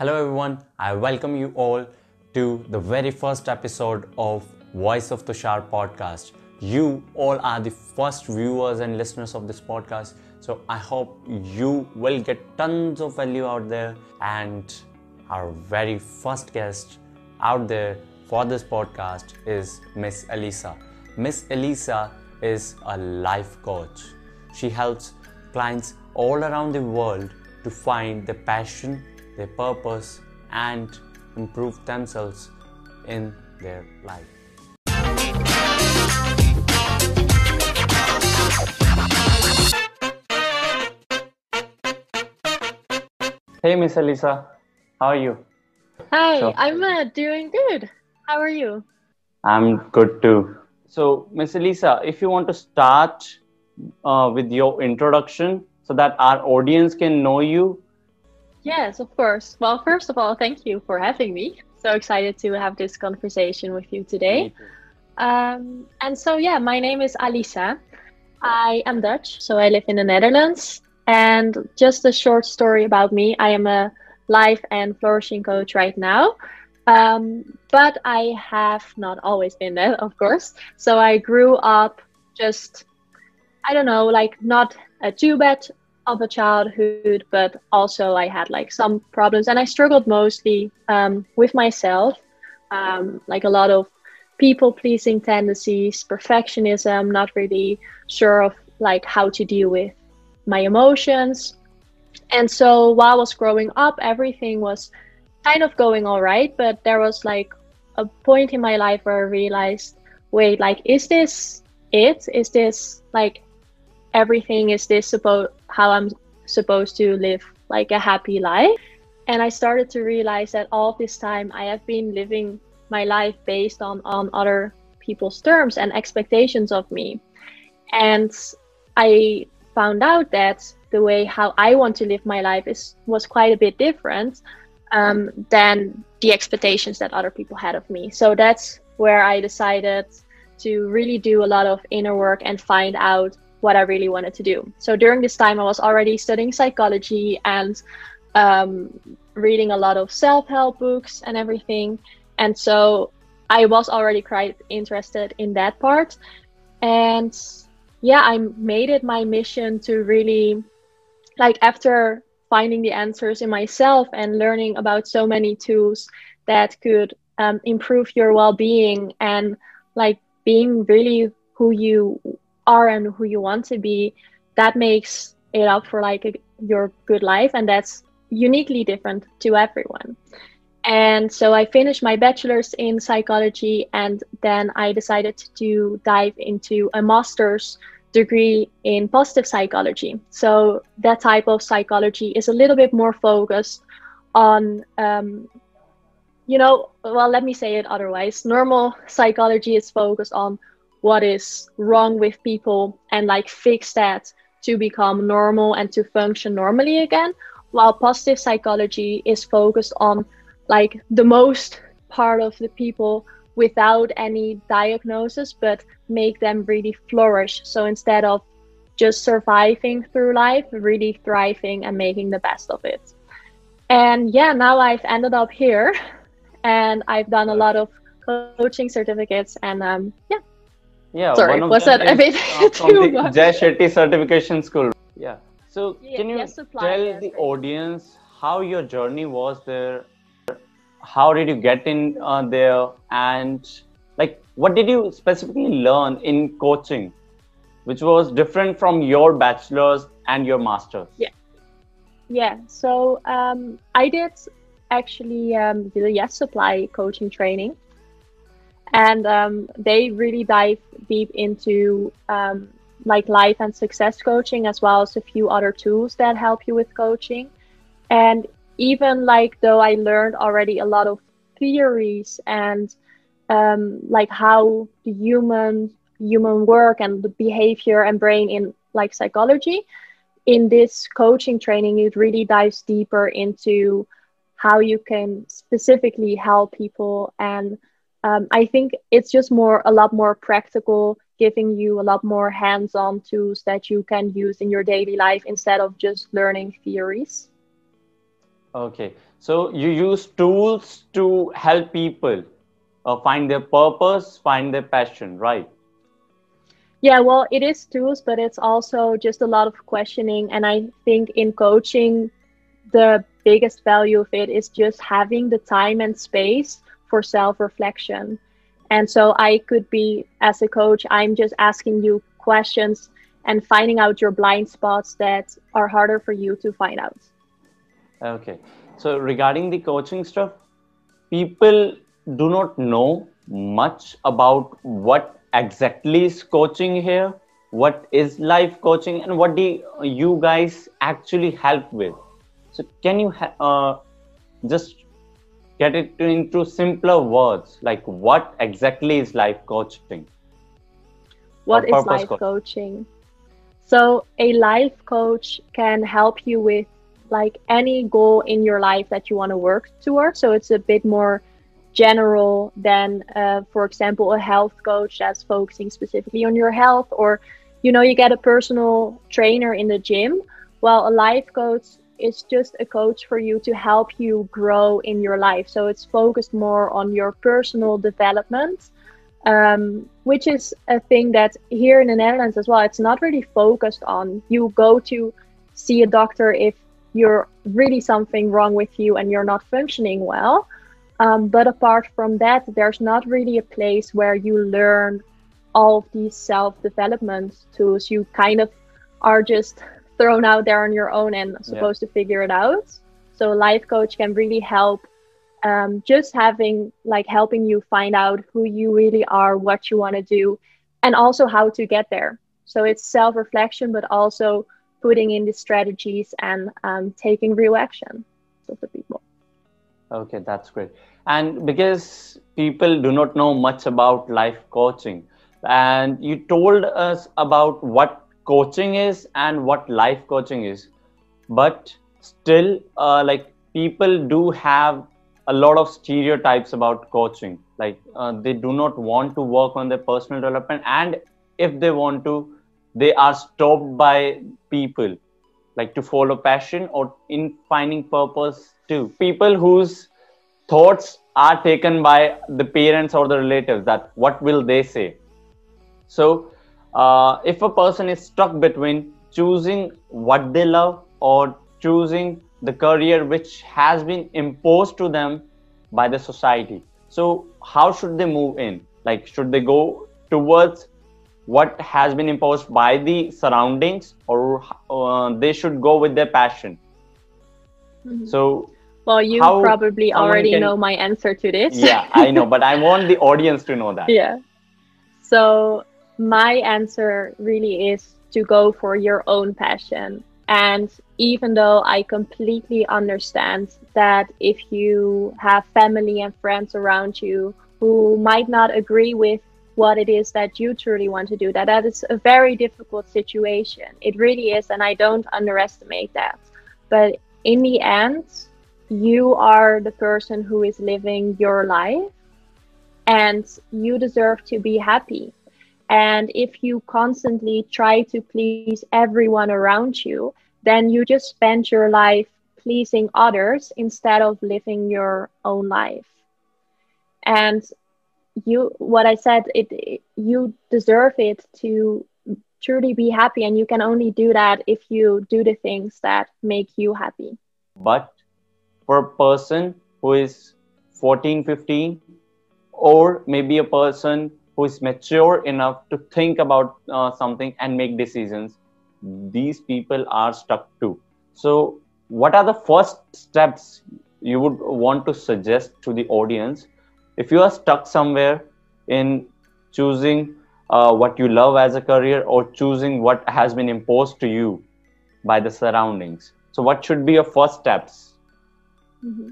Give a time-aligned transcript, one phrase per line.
[0.00, 0.56] Hello, everyone.
[0.78, 1.86] I welcome you all
[2.32, 6.30] to the very first episode of Voice of Tushar podcast.
[6.58, 10.14] You all are the first viewers and listeners of this podcast.
[10.40, 13.94] So I hope you will get tons of value out there.
[14.22, 14.74] And
[15.28, 16.96] our very first guest
[17.42, 20.78] out there for this podcast is Miss Elisa.
[21.18, 22.10] Miss Elisa
[22.40, 24.00] is a life coach.
[24.54, 25.12] She helps
[25.52, 29.04] clients all around the world to find the passion,
[29.40, 30.20] their purpose,
[30.52, 30.98] and
[31.36, 32.50] improve themselves
[33.06, 34.26] in their life.
[43.62, 44.44] Hey, Miss Elisa,
[45.00, 45.38] how are you?
[46.12, 47.88] Hi, So- I'm uh, doing good.
[48.26, 48.84] How are you?
[49.42, 50.56] I'm good too.
[50.86, 53.24] So, Miss Elisa, if you want to start
[54.04, 57.82] uh, with your introduction so that our audience can know you.
[58.62, 59.56] Yes, of course.
[59.60, 61.60] Well, first of all, thank you for having me.
[61.76, 64.52] So excited to have this conversation with you today.
[65.16, 67.78] Um, and so, yeah, my name is Alisa.
[68.42, 70.82] I am Dutch, so I live in the Netherlands.
[71.06, 73.92] And just a short story about me I am a
[74.28, 76.36] life and flourishing coach right now.
[76.86, 80.54] Um, but I have not always been that, of course.
[80.76, 82.00] So I grew up
[82.36, 82.84] just,
[83.64, 85.66] I don't know, like not a too bad
[86.06, 91.24] of a childhood, but also I had like some problems and I struggled mostly um,
[91.36, 92.18] with myself,
[92.70, 93.86] um, like a lot of
[94.38, 97.78] people pleasing tendencies, perfectionism, not really
[98.08, 99.92] sure of like how to deal with
[100.46, 101.56] my emotions.
[102.30, 104.90] And so while I was growing up, everything was
[105.44, 107.52] kind of going all right, but there was like
[107.96, 109.96] a point in my life where I realized,
[110.30, 111.62] wait, like, is this
[111.92, 112.26] it?
[112.32, 113.42] Is this like
[114.14, 114.70] everything?
[114.70, 116.10] Is this supposed how I'm
[116.46, 118.80] supposed to live like a happy life?
[119.28, 123.36] And I started to realize that all this time I have been living my life
[123.46, 127.20] based on on other people's terms and expectations of me.
[127.92, 128.32] And
[128.96, 130.58] I found out that
[130.90, 134.42] the way how I want to live my life is was quite a bit different
[134.92, 138.10] um, than the expectations that other people had of me.
[138.10, 140.06] So that's where I decided
[140.58, 144.34] to really do a lot of inner work and find out what I really wanted
[144.34, 144.72] to do.
[144.78, 147.80] So during this time, I was already studying psychology and
[148.34, 148.98] um,
[149.34, 151.98] reading a lot of self help books and everything.
[152.38, 153.10] And so
[153.48, 156.16] I was already quite interested in that part.
[156.82, 157.36] And
[158.00, 160.64] yeah, I made it my mission to really,
[161.38, 166.08] like, after finding the answers in myself and learning about so many tools
[166.46, 169.56] that could um, improve your well-being and
[169.94, 172.20] like being really who you
[172.70, 174.14] are and who you want to be
[174.56, 179.56] that makes it up for like a, your good life and that's uniquely different to
[179.56, 180.16] everyone
[180.84, 186.90] and so i finished my bachelor's in psychology and then i decided to dive into
[186.94, 187.78] a master's
[188.12, 190.20] degree in positive psychology.
[190.30, 193.82] So that type of psychology is a little bit more focused
[194.34, 195.48] on, um,
[196.46, 198.44] you know, well, let me say it otherwise.
[198.44, 200.58] Normal psychology is focused on
[201.00, 206.54] what is wrong with people and like fix that to become normal and to function
[206.54, 207.32] normally again.
[207.70, 210.24] While positive psychology is focused on
[210.68, 213.24] like the most part of the people
[213.56, 217.60] without any diagnosis, but make them really flourish.
[217.64, 218.42] So instead of
[218.96, 223.00] just surviving through life, really thriving and making the best of it.
[223.88, 225.94] And yeah, now I've ended up here
[226.64, 227.88] and I've done a lot of
[228.26, 230.38] coaching certificates and um, yeah.
[231.12, 233.34] Yeah, Sorry, one of was them that is, bit uh, too much?
[233.34, 234.92] Jay Shetty Certification School.
[235.16, 235.36] Yeah.
[235.68, 240.04] So, Yeah, can you yes, tell yes, the audience how your journey was there?
[241.02, 242.88] How did you get in uh, there?
[243.10, 243.68] And
[244.18, 247.12] like, what did you specifically learn in coaching,
[247.84, 251.08] which was different from your bachelor's and your master's?
[251.16, 251.30] Yeah.
[252.28, 254.32] Yeah, so um, I did
[254.92, 257.76] actually um, the Yes Supply coaching training,
[258.92, 260.78] and um, they really dive
[261.08, 262.68] deep into um,
[263.04, 266.74] like life and success coaching as well as a few other tools that help you
[266.74, 267.50] with coaching.
[268.10, 268.46] And
[268.78, 271.20] even like though I learned already a lot of
[271.58, 272.94] theories and
[273.48, 279.86] um, like how the human human work and the behavior and brain in like psychology
[280.46, 284.06] in this coaching training, it really dives deeper into
[284.56, 287.32] how you can specifically help people.
[287.38, 287.78] And
[288.22, 292.50] um, I think it's just more, a lot more practical, giving you a lot more
[292.50, 296.76] hands on tools that you can use in your daily life instead of just learning
[296.84, 297.48] theories.
[298.74, 299.14] Okay.
[299.38, 302.44] So you use tools to help people
[303.06, 305.68] uh, find their purpose, find their passion, right?
[307.00, 310.52] Yeah, well, it is tools, but it's also just a lot of questioning.
[310.52, 312.30] And I think in coaching,
[312.92, 318.38] the biggest value of it is just having the time and space for self reflection.
[318.90, 323.10] And so I could be, as a coach, I'm just asking you questions
[323.44, 327.18] and finding out your blind spots that are harder for you to find out.
[328.22, 328.58] Okay.
[328.96, 330.52] So regarding the coaching stuff,
[331.30, 331.96] people
[332.36, 337.32] do not know much about what exactly is coaching here,
[337.70, 342.14] what is life coaching, and what do you guys actually help with.
[342.72, 343.98] So can you uh,
[344.68, 344.96] just
[345.80, 350.26] get it into simpler words, like what exactly is life coaching?
[351.64, 353.06] What is life coaching?
[353.86, 356.86] So a life coach can help you with
[357.30, 360.38] like any goal in your life that you want to work towards.
[360.38, 361.42] So it's a bit more
[361.94, 367.40] general than, uh, for example, a health coach that's focusing specifically on your health, or
[367.82, 370.42] you know, you get a personal trainer in the gym.
[370.82, 371.86] Well, a life coach
[372.20, 375.68] is just a coach for you to help you grow in your life.
[375.68, 378.90] So it's focused more on your personal development,
[379.46, 383.42] um, which is a thing that here in the Netherlands as well, it's not really
[383.42, 384.42] focused on.
[384.48, 385.32] You go to
[385.74, 386.74] see a doctor if
[387.12, 390.68] you're really something wrong with you and you're not functioning well.
[391.18, 395.22] Um, but apart from that, there's not really a place where you learn
[395.74, 398.10] all of these self development tools.
[398.10, 398.70] You kind of
[399.20, 399.82] are just
[400.20, 402.08] thrown out there on your own and supposed yeah.
[402.08, 402.86] to figure it out.
[403.32, 405.00] So, life coach can really help
[405.62, 410.16] um, just having like helping you find out who you really are, what you want
[410.16, 410.58] to do,
[411.02, 412.38] and also how to get there.
[412.66, 414.66] So, it's self reflection, but also
[415.00, 418.24] putting in the strategies and um, taking real action
[418.68, 419.22] of the people.
[420.12, 420.90] Okay, that's great.
[421.26, 425.26] And because people do not know much about life coaching,
[425.62, 428.19] and you told us about what
[428.50, 430.88] coaching is and what life coaching is,
[431.48, 435.04] but still, uh, like people do have
[435.48, 437.58] a lot of stereotypes about coaching.
[437.78, 441.16] Like uh, they do not want to work on their personal development, and
[441.58, 442.36] if they want to,
[442.94, 445.16] they are stopped by people
[445.76, 449.12] like to follow passion or in finding purpose too.
[449.18, 450.08] People whose
[450.68, 455.16] thoughts are taken by the parents or the relatives that what will they say?
[456.08, 456.52] So
[456.94, 463.24] uh, if a person is stuck between choosing what they love or choosing the career
[463.24, 465.42] which has been imposed to them
[465.92, 466.82] by the society.
[467.08, 468.86] So how should they move in?
[469.04, 470.88] Like should they go towards
[471.46, 476.78] what has been imposed by the surroundings or uh, they should go with their passion?
[478.06, 478.24] Mm-hmm.
[478.24, 478.70] so
[479.04, 480.60] well you probably already can...
[480.60, 481.76] know my answer to this.
[481.76, 484.08] Yeah i know but i want the audience to know that.
[484.08, 484.38] Yeah.
[485.22, 485.84] So
[486.20, 490.22] my answer really is to go for your own passion.
[490.48, 497.54] And even though i completely understand that if you have family and friends around you
[497.78, 499.40] who might not agree with
[499.74, 503.08] what it is that you truly want to do that that is a very difficult
[503.08, 503.88] situation.
[504.00, 506.38] It really is and i don't underestimate that.
[506.88, 508.24] But in the end
[508.88, 512.10] you are the person who is living your life
[513.06, 515.32] and you deserve to be happy
[515.90, 520.16] and if you constantly try to please everyone around you
[520.46, 522.28] then you just spend your life
[522.62, 526.06] pleasing others instead of living your own life.
[527.24, 527.62] And
[528.44, 532.04] you what i said it, you deserve it to
[532.62, 533.44] truly be happy.
[533.44, 537.38] And you can only do that if you do the things that make you happy.
[537.76, 538.12] But
[538.86, 540.54] for a person who is
[540.92, 542.00] 14 15
[542.72, 544.30] or maybe a person
[544.60, 548.58] who is mature enough to think about uh, something and make decisions
[549.32, 551.00] these people are stuck too.
[551.34, 553.82] So what are the first steps
[554.20, 556.68] you would want to suggest to the audience?
[557.16, 558.44] If you are stuck somewhere
[558.88, 559.26] in
[559.72, 560.34] choosing
[560.70, 564.64] uh, what you love as a career or choosing what has been imposed to you
[565.24, 566.32] by the surroundings.
[566.52, 568.16] So what should be your first steps?
[569.04, 569.30] Mm-hmm.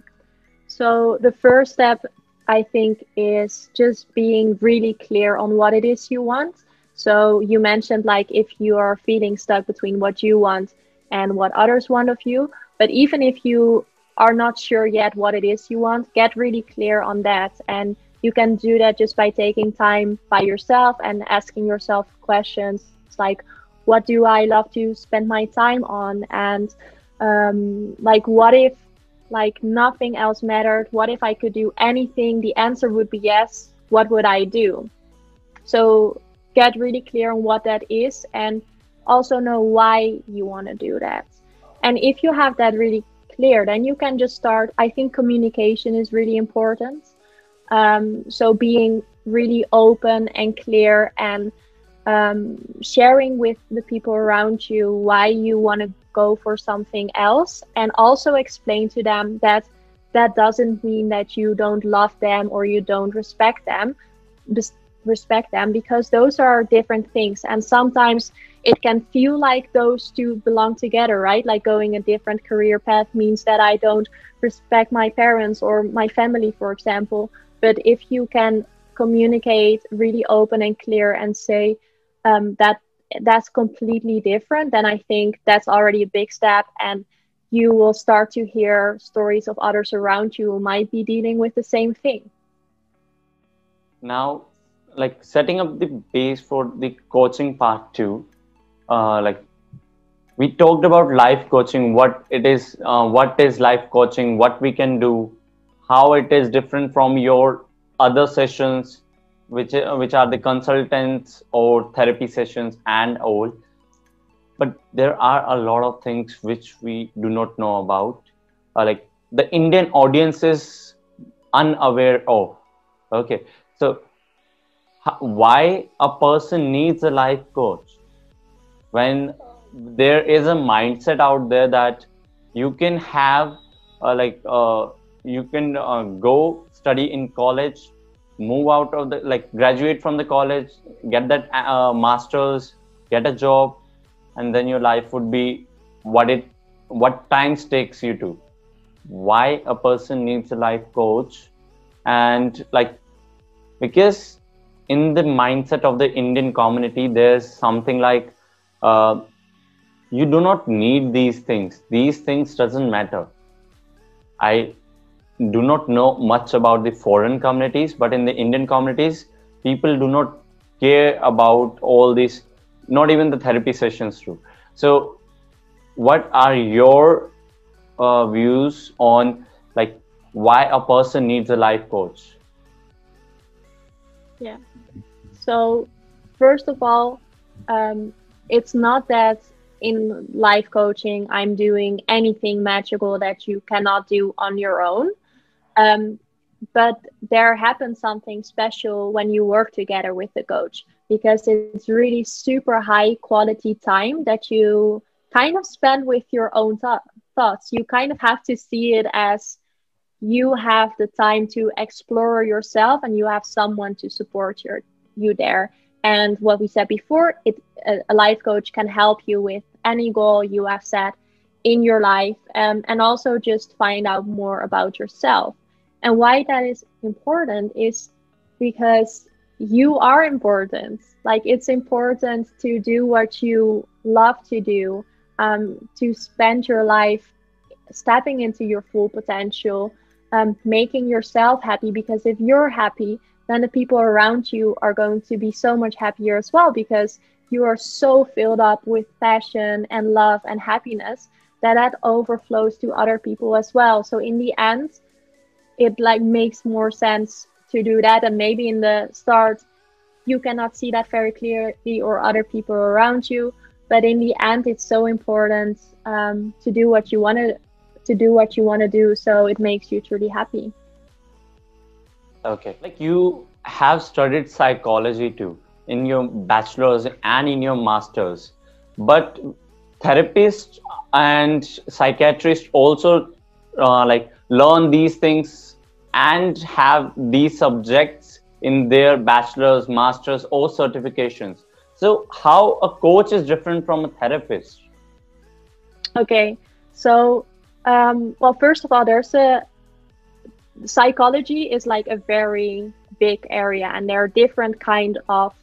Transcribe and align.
so 0.66 1.18
the 1.20 1.32
first 1.32 1.72
step 1.74 2.04
i 2.48 2.62
think 2.62 3.04
is 3.16 3.68
just 3.74 4.12
being 4.14 4.58
really 4.60 4.94
clear 4.94 5.36
on 5.36 5.52
what 5.56 5.74
it 5.74 5.84
is 5.84 6.10
you 6.10 6.22
want 6.22 6.54
so 6.94 7.40
you 7.40 7.60
mentioned 7.60 8.04
like 8.04 8.26
if 8.30 8.48
you 8.58 8.76
are 8.76 8.96
feeling 8.96 9.36
stuck 9.36 9.66
between 9.66 10.00
what 10.00 10.22
you 10.22 10.38
want 10.38 10.74
and 11.10 11.34
what 11.34 11.52
others 11.52 11.88
want 11.88 12.08
of 12.10 12.18
you 12.24 12.50
but 12.78 12.90
even 12.90 13.22
if 13.22 13.44
you 13.44 13.84
are 14.18 14.32
not 14.34 14.58
sure 14.58 14.86
yet 14.86 15.14
what 15.16 15.34
it 15.34 15.44
is 15.44 15.70
you 15.70 15.78
want, 15.78 16.12
get 16.12 16.36
really 16.36 16.62
clear 16.62 17.02
on 17.02 17.22
that. 17.22 17.52
And 17.68 17.96
you 18.22 18.32
can 18.32 18.56
do 18.56 18.78
that 18.78 18.98
just 18.98 19.16
by 19.16 19.30
taking 19.30 19.72
time 19.72 20.18
by 20.28 20.40
yourself 20.40 20.96
and 21.02 21.24
asking 21.28 21.66
yourself 21.66 22.06
questions 22.20 22.84
like, 23.18 23.44
what 23.84 24.06
do 24.06 24.24
I 24.24 24.44
love 24.44 24.70
to 24.72 24.94
spend 24.94 25.28
my 25.28 25.46
time 25.46 25.84
on? 25.84 26.24
And 26.30 26.74
um, 27.20 27.96
like, 28.00 28.26
what 28.26 28.54
if 28.54 28.74
like 29.30 29.62
nothing 29.62 30.16
else 30.16 30.42
mattered. 30.42 30.88
What 30.90 31.08
if 31.08 31.22
I 31.22 31.34
could 31.34 31.52
do 31.52 31.72
anything? 31.78 32.40
The 32.40 32.56
answer 32.56 32.88
would 32.88 33.10
be 33.10 33.18
yes. 33.18 33.70
What 33.88 34.10
would 34.10 34.24
I 34.24 34.44
do? 34.44 34.88
So 35.64 36.20
get 36.54 36.76
really 36.76 37.00
clear 37.00 37.32
on 37.32 37.42
what 37.42 37.64
that 37.64 37.84
is 37.88 38.26
and 38.34 38.62
also 39.06 39.38
know 39.38 39.60
why 39.60 40.20
you 40.26 40.44
want 40.44 40.66
to 40.66 40.74
do 40.74 40.98
that. 40.98 41.26
And 41.82 41.98
if 41.98 42.22
you 42.22 42.32
have 42.32 42.56
that 42.56 42.74
really 42.74 43.04
clear, 43.34 43.64
then 43.64 43.84
you 43.84 43.94
can 43.94 44.18
just 44.18 44.36
start. 44.36 44.74
I 44.78 44.88
think 44.88 45.14
communication 45.14 45.94
is 45.94 46.12
really 46.12 46.36
important. 46.36 47.04
Um, 47.70 48.28
so 48.30 48.52
being 48.52 49.02
really 49.26 49.64
open 49.72 50.28
and 50.28 50.56
clear 50.56 51.12
and 51.18 51.52
um, 52.08 52.58
sharing 52.82 53.38
with 53.38 53.58
the 53.70 53.82
people 53.82 54.14
around 54.14 54.70
you 54.70 54.92
why 54.92 55.28
you 55.28 55.58
want 55.58 55.80
to 55.82 55.92
go 56.14 56.36
for 56.36 56.56
something 56.56 57.10
else 57.14 57.62
and 57.76 57.92
also 57.96 58.34
explain 58.34 58.88
to 58.90 59.02
them 59.04 59.38
that 59.42 59.66
that 60.14 60.34
doesn't 60.36 60.84
mean 60.84 61.08
that 61.10 61.36
you 61.36 61.54
don't 61.54 61.84
love 61.84 62.14
them 62.20 62.48
or 62.52 62.64
you 62.66 62.80
don't 62.80 63.14
respect 63.14 63.64
them 63.66 63.96
respect 65.04 65.50
them 65.52 65.72
because 65.72 66.10
those 66.10 66.38
are 66.40 66.64
different 66.64 67.10
things. 67.12 67.44
And 67.44 67.62
sometimes 67.64 68.32
it 68.64 68.80
can 68.82 69.00
feel 69.12 69.38
like 69.38 69.72
those 69.72 70.10
two 70.10 70.36
belong 70.44 70.76
together 70.76 71.20
right? 71.20 71.44
Like 71.46 71.64
going 71.64 71.96
a 71.96 72.00
different 72.00 72.44
career 72.44 72.78
path 72.78 73.08
means 73.14 73.44
that 73.44 73.60
i 73.60 73.76
don't 73.76 74.08
respect 74.40 74.92
my 74.92 75.10
parents 75.10 75.62
or 75.62 75.82
my 75.82 76.08
family 76.08 76.52
for 76.58 76.72
example. 76.72 77.30
But 77.60 77.78
if 77.84 78.10
you 78.10 78.26
can 78.26 78.66
communicate 78.96 79.82
really 79.90 80.24
open 80.28 80.62
and 80.62 80.78
clear 80.78 81.12
and 81.12 81.36
say 81.36 81.76
um, 82.24 82.54
that 82.58 82.80
that's 83.22 83.48
completely 83.48 84.20
different, 84.20 84.70
then 84.72 84.84
I 84.84 84.98
think 84.98 85.40
that's 85.46 85.68
already 85.68 86.02
a 86.02 86.06
big 86.06 86.32
step. 86.32 86.66
And 86.80 87.04
you 87.50 87.72
will 87.72 87.94
start 87.94 88.30
to 88.32 88.44
hear 88.46 88.98
stories 89.00 89.48
of 89.48 89.58
others 89.58 89.92
around 89.92 90.38
you 90.38 90.52
who 90.52 90.60
might 90.60 90.90
be 90.90 91.02
dealing 91.04 91.38
with 91.38 91.54
the 91.54 91.62
same 91.62 91.94
thing. 91.94 92.30
Now, 94.02 94.46
like 94.96 95.24
setting 95.24 95.60
up 95.60 95.78
the 95.78 95.86
base 96.12 96.40
for 96.40 96.72
the 96.78 96.96
coaching 97.08 97.56
part 97.56 97.92
two, 97.94 98.24
uh, 98.88 99.20
like 99.22 99.42
we 100.36 100.52
talked 100.52 100.84
about 100.84 101.12
life 101.12 101.48
coaching, 101.50 101.94
what 101.94 102.24
it 102.30 102.46
is, 102.46 102.76
uh, 102.84 103.06
what 103.08 103.38
is 103.40 103.60
life 103.60 103.90
coaching, 103.90 104.38
what 104.38 104.60
we 104.60 104.72
can 104.72 104.98
do, 104.98 105.30
how 105.88 106.12
it 106.14 106.32
is 106.32 106.48
different 106.50 106.92
from 106.92 107.16
your 107.18 107.64
other 107.98 108.26
sessions, 108.26 109.02
which 109.48 109.74
uh, 109.74 109.96
which 109.96 110.14
are 110.14 110.30
the 110.30 110.38
consultants 110.38 111.42
or 111.52 111.92
therapy 111.94 112.26
sessions 112.26 112.78
and 112.86 113.18
all. 113.18 113.52
But 114.58 114.78
there 114.92 115.20
are 115.20 115.44
a 115.56 115.60
lot 115.60 115.84
of 115.84 116.02
things 116.02 116.38
which 116.42 116.74
we 116.82 117.12
do 117.20 117.28
not 117.28 117.58
know 117.58 117.76
about 117.76 118.22
uh, 118.76 118.84
like 118.84 119.08
the 119.32 119.48
indian 119.54 119.90
audience 119.92 120.42
is 120.42 120.94
unaware 121.54 122.22
of. 122.28 122.56
Okay 123.12 123.42
so 123.78 124.00
why 125.20 125.88
a 126.00 126.08
person 126.18 126.70
needs 126.72 127.02
a 127.02 127.10
life 127.10 127.44
coach 127.54 127.98
when 128.90 129.34
there 129.72 130.22
is 130.22 130.46
a 130.46 130.54
mindset 130.54 131.20
out 131.20 131.48
there 131.48 131.68
that 131.68 132.06
you 132.54 132.72
can 132.72 132.98
have 132.98 133.56
uh, 134.02 134.14
like 134.14 134.40
uh, 134.48 134.88
you 135.24 135.44
can 135.44 135.76
uh, 135.76 136.02
go 136.28 136.66
study 136.72 137.12
in 137.12 137.28
college 137.28 137.92
move 138.38 138.68
out 138.68 138.92
of 138.94 139.10
the 139.10 139.18
like 139.32 139.50
graduate 139.52 140.00
from 140.02 140.16
the 140.16 140.24
college 140.24 140.70
get 141.10 141.28
that 141.28 141.48
uh, 141.54 141.92
masters 141.92 142.74
get 143.10 143.26
a 143.26 143.32
job 143.32 143.76
and 144.36 144.54
then 144.54 144.68
your 144.68 144.80
life 144.80 145.12
would 145.12 145.30
be 145.30 145.66
what 146.02 146.30
it 146.30 146.44
what 146.88 147.28
times 147.30 147.64
takes 147.64 148.02
you 148.02 148.16
to 148.16 148.38
why 149.08 149.62
a 149.66 149.74
person 149.74 150.24
needs 150.24 150.52
a 150.52 150.56
life 150.56 150.84
coach 150.92 151.50
and 152.06 152.64
like 152.72 152.98
because 153.80 154.38
in 154.88 155.14
the 155.14 155.22
mindset 155.22 155.82
of 155.90 155.98
the 155.98 156.10
indian 156.22 156.52
community 156.52 157.06
there's 157.08 157.46
something 157.64 157.98
like 157.98 158.32
uh, 158.82 159.20
you 160.10 160.24
do 160.26 160.40
not 160.40 160.66
need 160.68 161.12
these 161.12 161.40
things. 161.40 161.82
These 161.90 162.20
things 162.20 162.54
doesn't 162.54 162.90
matter. 162.90 163.26
I 164.40 164.74
do 165.38 165.62
not 165.62 165.88
know 165.88 166.16
much 166.18 166.54
about 166.54 166.82
the 166.82 166.90
foreign 166.90 167.38
communities, 167.40 167.94
but 167.94 168.12
in 168.12 168.24
the 168.24 168.32
Indian 168.32 168.66
communities, 168.66 169.26
people 169.62 169.98
do 169.98 170.08
not 170.08 170.38
care 170.80 171.18
about 171.22 171.78
all 171.80 172.14
these, 172.14 172.42
not 172.88 173.10
even 173.10 173.30
the 173.30 173.38
therapy 173.38 173.72
sessions 173.72 174.20
too. 174.20 174.40
So, 174.74 175.20
what 175.94 176.28
are 176.32 176.54
your 176.54 177.30
uh, 177.98 178.26
views 178.26 178.92
on 178.98 179.46
like 179.74 180.00
why 180.32 180.64
a 180.64 180.80
person 180.80 181.26
needs 181.26 181.50
a 181.50 181.56
life 181.56 181.88
coach? 181.88 182.36
Yeah. 184.40 184.58
So, 185.40 185.88
first 186.38 186.68
of 186.68 186.82
all, 186.82 187.20
um, 187.68 188.12
it's 188.48 188.74
not 188.74 189.08
that 189.08 189.40
in 189.80 190.26
life 190.32 190.70
coaching 190.70 191.26
I'm 191.30 191.54
doing 191.54 192.00
anything 192.08 192.62
magical 192.62 193.18
that 193.20 193.46
you 193.46 193.62
cannot 193.68 194.08
do 194.08 194.34
on 194.38 194.58
your 194.58 194.82
own. 194.82 195.10
Um, 195.78 196.20
but 196.74 197.00
there 197.30 197.56
happens 197.56 198.00
something 198.00 198.42
special 198.44 199.12
when 199.12 199.30
you 199.30 199.44
work 199.44 199.72
together 199.72 200.14
with 200.14 200.32
the 200.34 200.44
coach 200.44 200.84
because 201.08 201.48
it's 201.48 201.88
really 201.88 202.24
super 202.24 202.80
high 202.80 203.16
quality 203.22 203.74
time 203.74 204.24
that 204.24 204.50
you 204.50 205.02
kind 205.32 205.56
of 205.56 205.66
spend 205.66 206.06
with 206.06 206.24
your 206.32 206.50
own 206.54 206.78
th- 206.78 207.00
thoughts. 207.34 207.68
You 207.72 207.84
kind 207.84 208.12
of 208.12 208.20
have 208.20 208.42
to 208.44 208.56
see 208.56 208.94
it 208.94 209.06
as 209.12 209.58
you 210.20 210.54
have 210.54 210.92
the 210.98 211.06
time 211.06 211.46
to 211.48 211.70
explore 211.78 212.42
yourself 212.44 213.02
and 213.04 213.16
you 213.16 213.26
have 213.26 213.44
someone 213.44 213.94
to 213.96 214.10
support 214.10 214.64
your, 214.64 214.80
you 215.16 215.34
there. 215.34 215.70
And 216.02 216.38
what 216.40 216.60
we 216.60 216.66
said 216.68 216.88
before, 216.88 217.34
it, 217.44 217.62
a, 217.86 218.00
a 218.08 218.14
life 218.14 218.38
coach 218.44 218.72
can 218.72 218.88
help 218.88 219.20
you 219.26 219.40
with 219.40 219.62
any 219.84 220.10
goal 220.10 220.42
you 220.44 220.66
have 220.66 220.84
set 220.84 221.14
in 221.64 221.82
your 221.82 222.00
life 222.00 222.36
um, 222.54 222.84
and 222.88 223.00
also 223.00 223.38
just 223.38 223.76
find 223.76 224.06
out 224.06 224.26
more 224.26 224.60
about 224.60 224.98
yourself. 224.98 225.54
And 226.08 226.16
why 226.16 226.42
that 226.44 226.64
is 226.64 226.86
important 227.02 227.72
is 227.76 228.08
because 228.58 229.28
you 229.58 229.98
are 229.98 230.24
important. 230.24 231.02
Like 231.22 231.42
it's 231.44 231.68
important 231.68 232.48
to 232.60 232.80
do 232.80 233.04
what 233.04 233.42
you 233.42 233.86
love 234.04 234.42
to 234.48 234.58
do, 234.62 235.04
um, 235.38 235.86
to 235.98 236.14
spend 236.14 236.66
your 236.66 236.82
life 236.82 237.30
stepping 237.92 238.40
into 238.40 238.64
your 238.64 238.80
full 238.80 239.10
potential, 239.10 239.92
um, 240.32 240.56
making 240.64 241.10
yourself 241.10 241.62
happy. 241.62 241.90
Because 241.90 242.24
if 242.24 242.40
you're 242.40 242.70
happy, 242.70 243.20
then 243.46 243.60
the 243.60 243.68
people 243.68 244.00
around 244.00 244.50
you 244.50 244.74
are 244.80 244.94
going 244.94 245.20
to 245.28 245.36
be 245.36 245.52
so 245.52 245.76
much 245.76 245.94
happier 245.96 246.38
as 246.38 246.54
well 246.54 246.72
because 246.72 247.20
you 247.50 247.64
are 247.64 247.76
so 247.76 248.24
filled 248.24 248.60
up 248.60 248.80
with 248.86 249.04
passion 249.20 249.86
and 249.90 250.14
love 250.14 250.40
and 250.46 250.58
happiness 250.58 251.28
that 251.60 251.74
that 251.74 251.96
overflows 252.02 252.78
to 252.78 252.92
other 252.92 253.18
people 253.18 253.54
as 253.54 253.74
well. 253.74 254.02
So 254.02 254.20
in 254.20 254.38
the 254.38 254.54
end, 254.56 255.00
it 255.78 255.98
like 255.98 256.20
makes 256.20 256.64
more 256.64 256.90
sense 256.90 257.46
to 257.70 257.82
do 257.82 258.02
that. 258.02 258.24
And 258.24 258.36
maybe 258.36 258.68
in 258.68 258.80
the 258.80 259.08
start 259.12 259.62
you 260.26 260.38
cannot 260.38 260.76
see 260.76 260.90
that 260.90 261.08
very 261.08 261.32
clearly 261.32 262.02
or 262.02 262.20
other 262.20 262.44
people 262.44 262.74
around 262.74 263.30
you. 263.30 263.54
But 263.88 264.04
in 264.04 264.18
the 264.18 264.34
end 264.40 264.66
it's 264.66 264.84
so 264.84 265.06
important 265.06 265.78
um, 266.04 266.52
to 266.62 266.70
do 266.70 266.88
what 266.88 267.10
you 267.12 267.20
want 267.20 267.38
to 267.38 268.14
do 268.14 268.32
what 268.32 268.56
you 268.56 268.62
want 268.62 268.80
to 268.82 268.88
do. 268.88 269.14
So 269.14 269.46
it 269.46 269.58
makes 269.58 269.92
you 269.92 270.00
truly 270.00 270.28
happy. 270.28 270.72
Okay. 272.44 272.76
Like 272.82 273.00
you 273.00 273.46
have 273.62 274.02
studied 274.02 274.50
psychology 274.50 275.30
too 275.30 275.58
in 275.88 276.04
your 276.06 276.28
bachelor's 276.28 277.06
and 277.22 277.48
in 277.48 277.62
your 277.62 277.76
master's. 277.76 278.52
But 278.96 279.40
therapists 280.00 280.78
and 281.12 281.64
psychiatrists 281.64 282.68
also 282.72 283.32
uh, 283.78 284.06
like 284.06 284.32
learn 284.48 284.90
these 284.90 285.16
things 285.16 285.76
and 286.14 286.58
have 286.58 287.12
these 287.16 287.58
subjects 287.58 288.40
in 288.62 288.88
their 288.88 289.16
bachelor's, 289.16 289.88
master's, 289.88 290.44
or 290.50 290.68
certifications. 290.68 291.64
So, 291.94 292.26
how 292.32 292.78
a 292.82 292.90
coach 292.90 293.32
is 293.32 293.46
different 293.46 293.84
from 293.84 294.04
a 294.04 294.08
therapist? 294.08 294.82
Okay, 296.16 296.56
so 296.92 297.44
um, 297.84 298.36
well, 298.38 298.54
first 298.54 298.84
of 298.84 298.92
all, 298.92 299.04
there's 299.04 299.34
a 299.34 299.62
psychology 300.84 301.62
is 301.62 301.86
like 301.86 302.06
a 302.06 302.16
very 302.16 302.92
big 303.18 303.46
area, 303.50 303.90
and 303.94 304.08
there 304.08 304.22
are 304.22 304.28
different 304.28 304.80
kind 304.80 305.18
of 305.28 305.54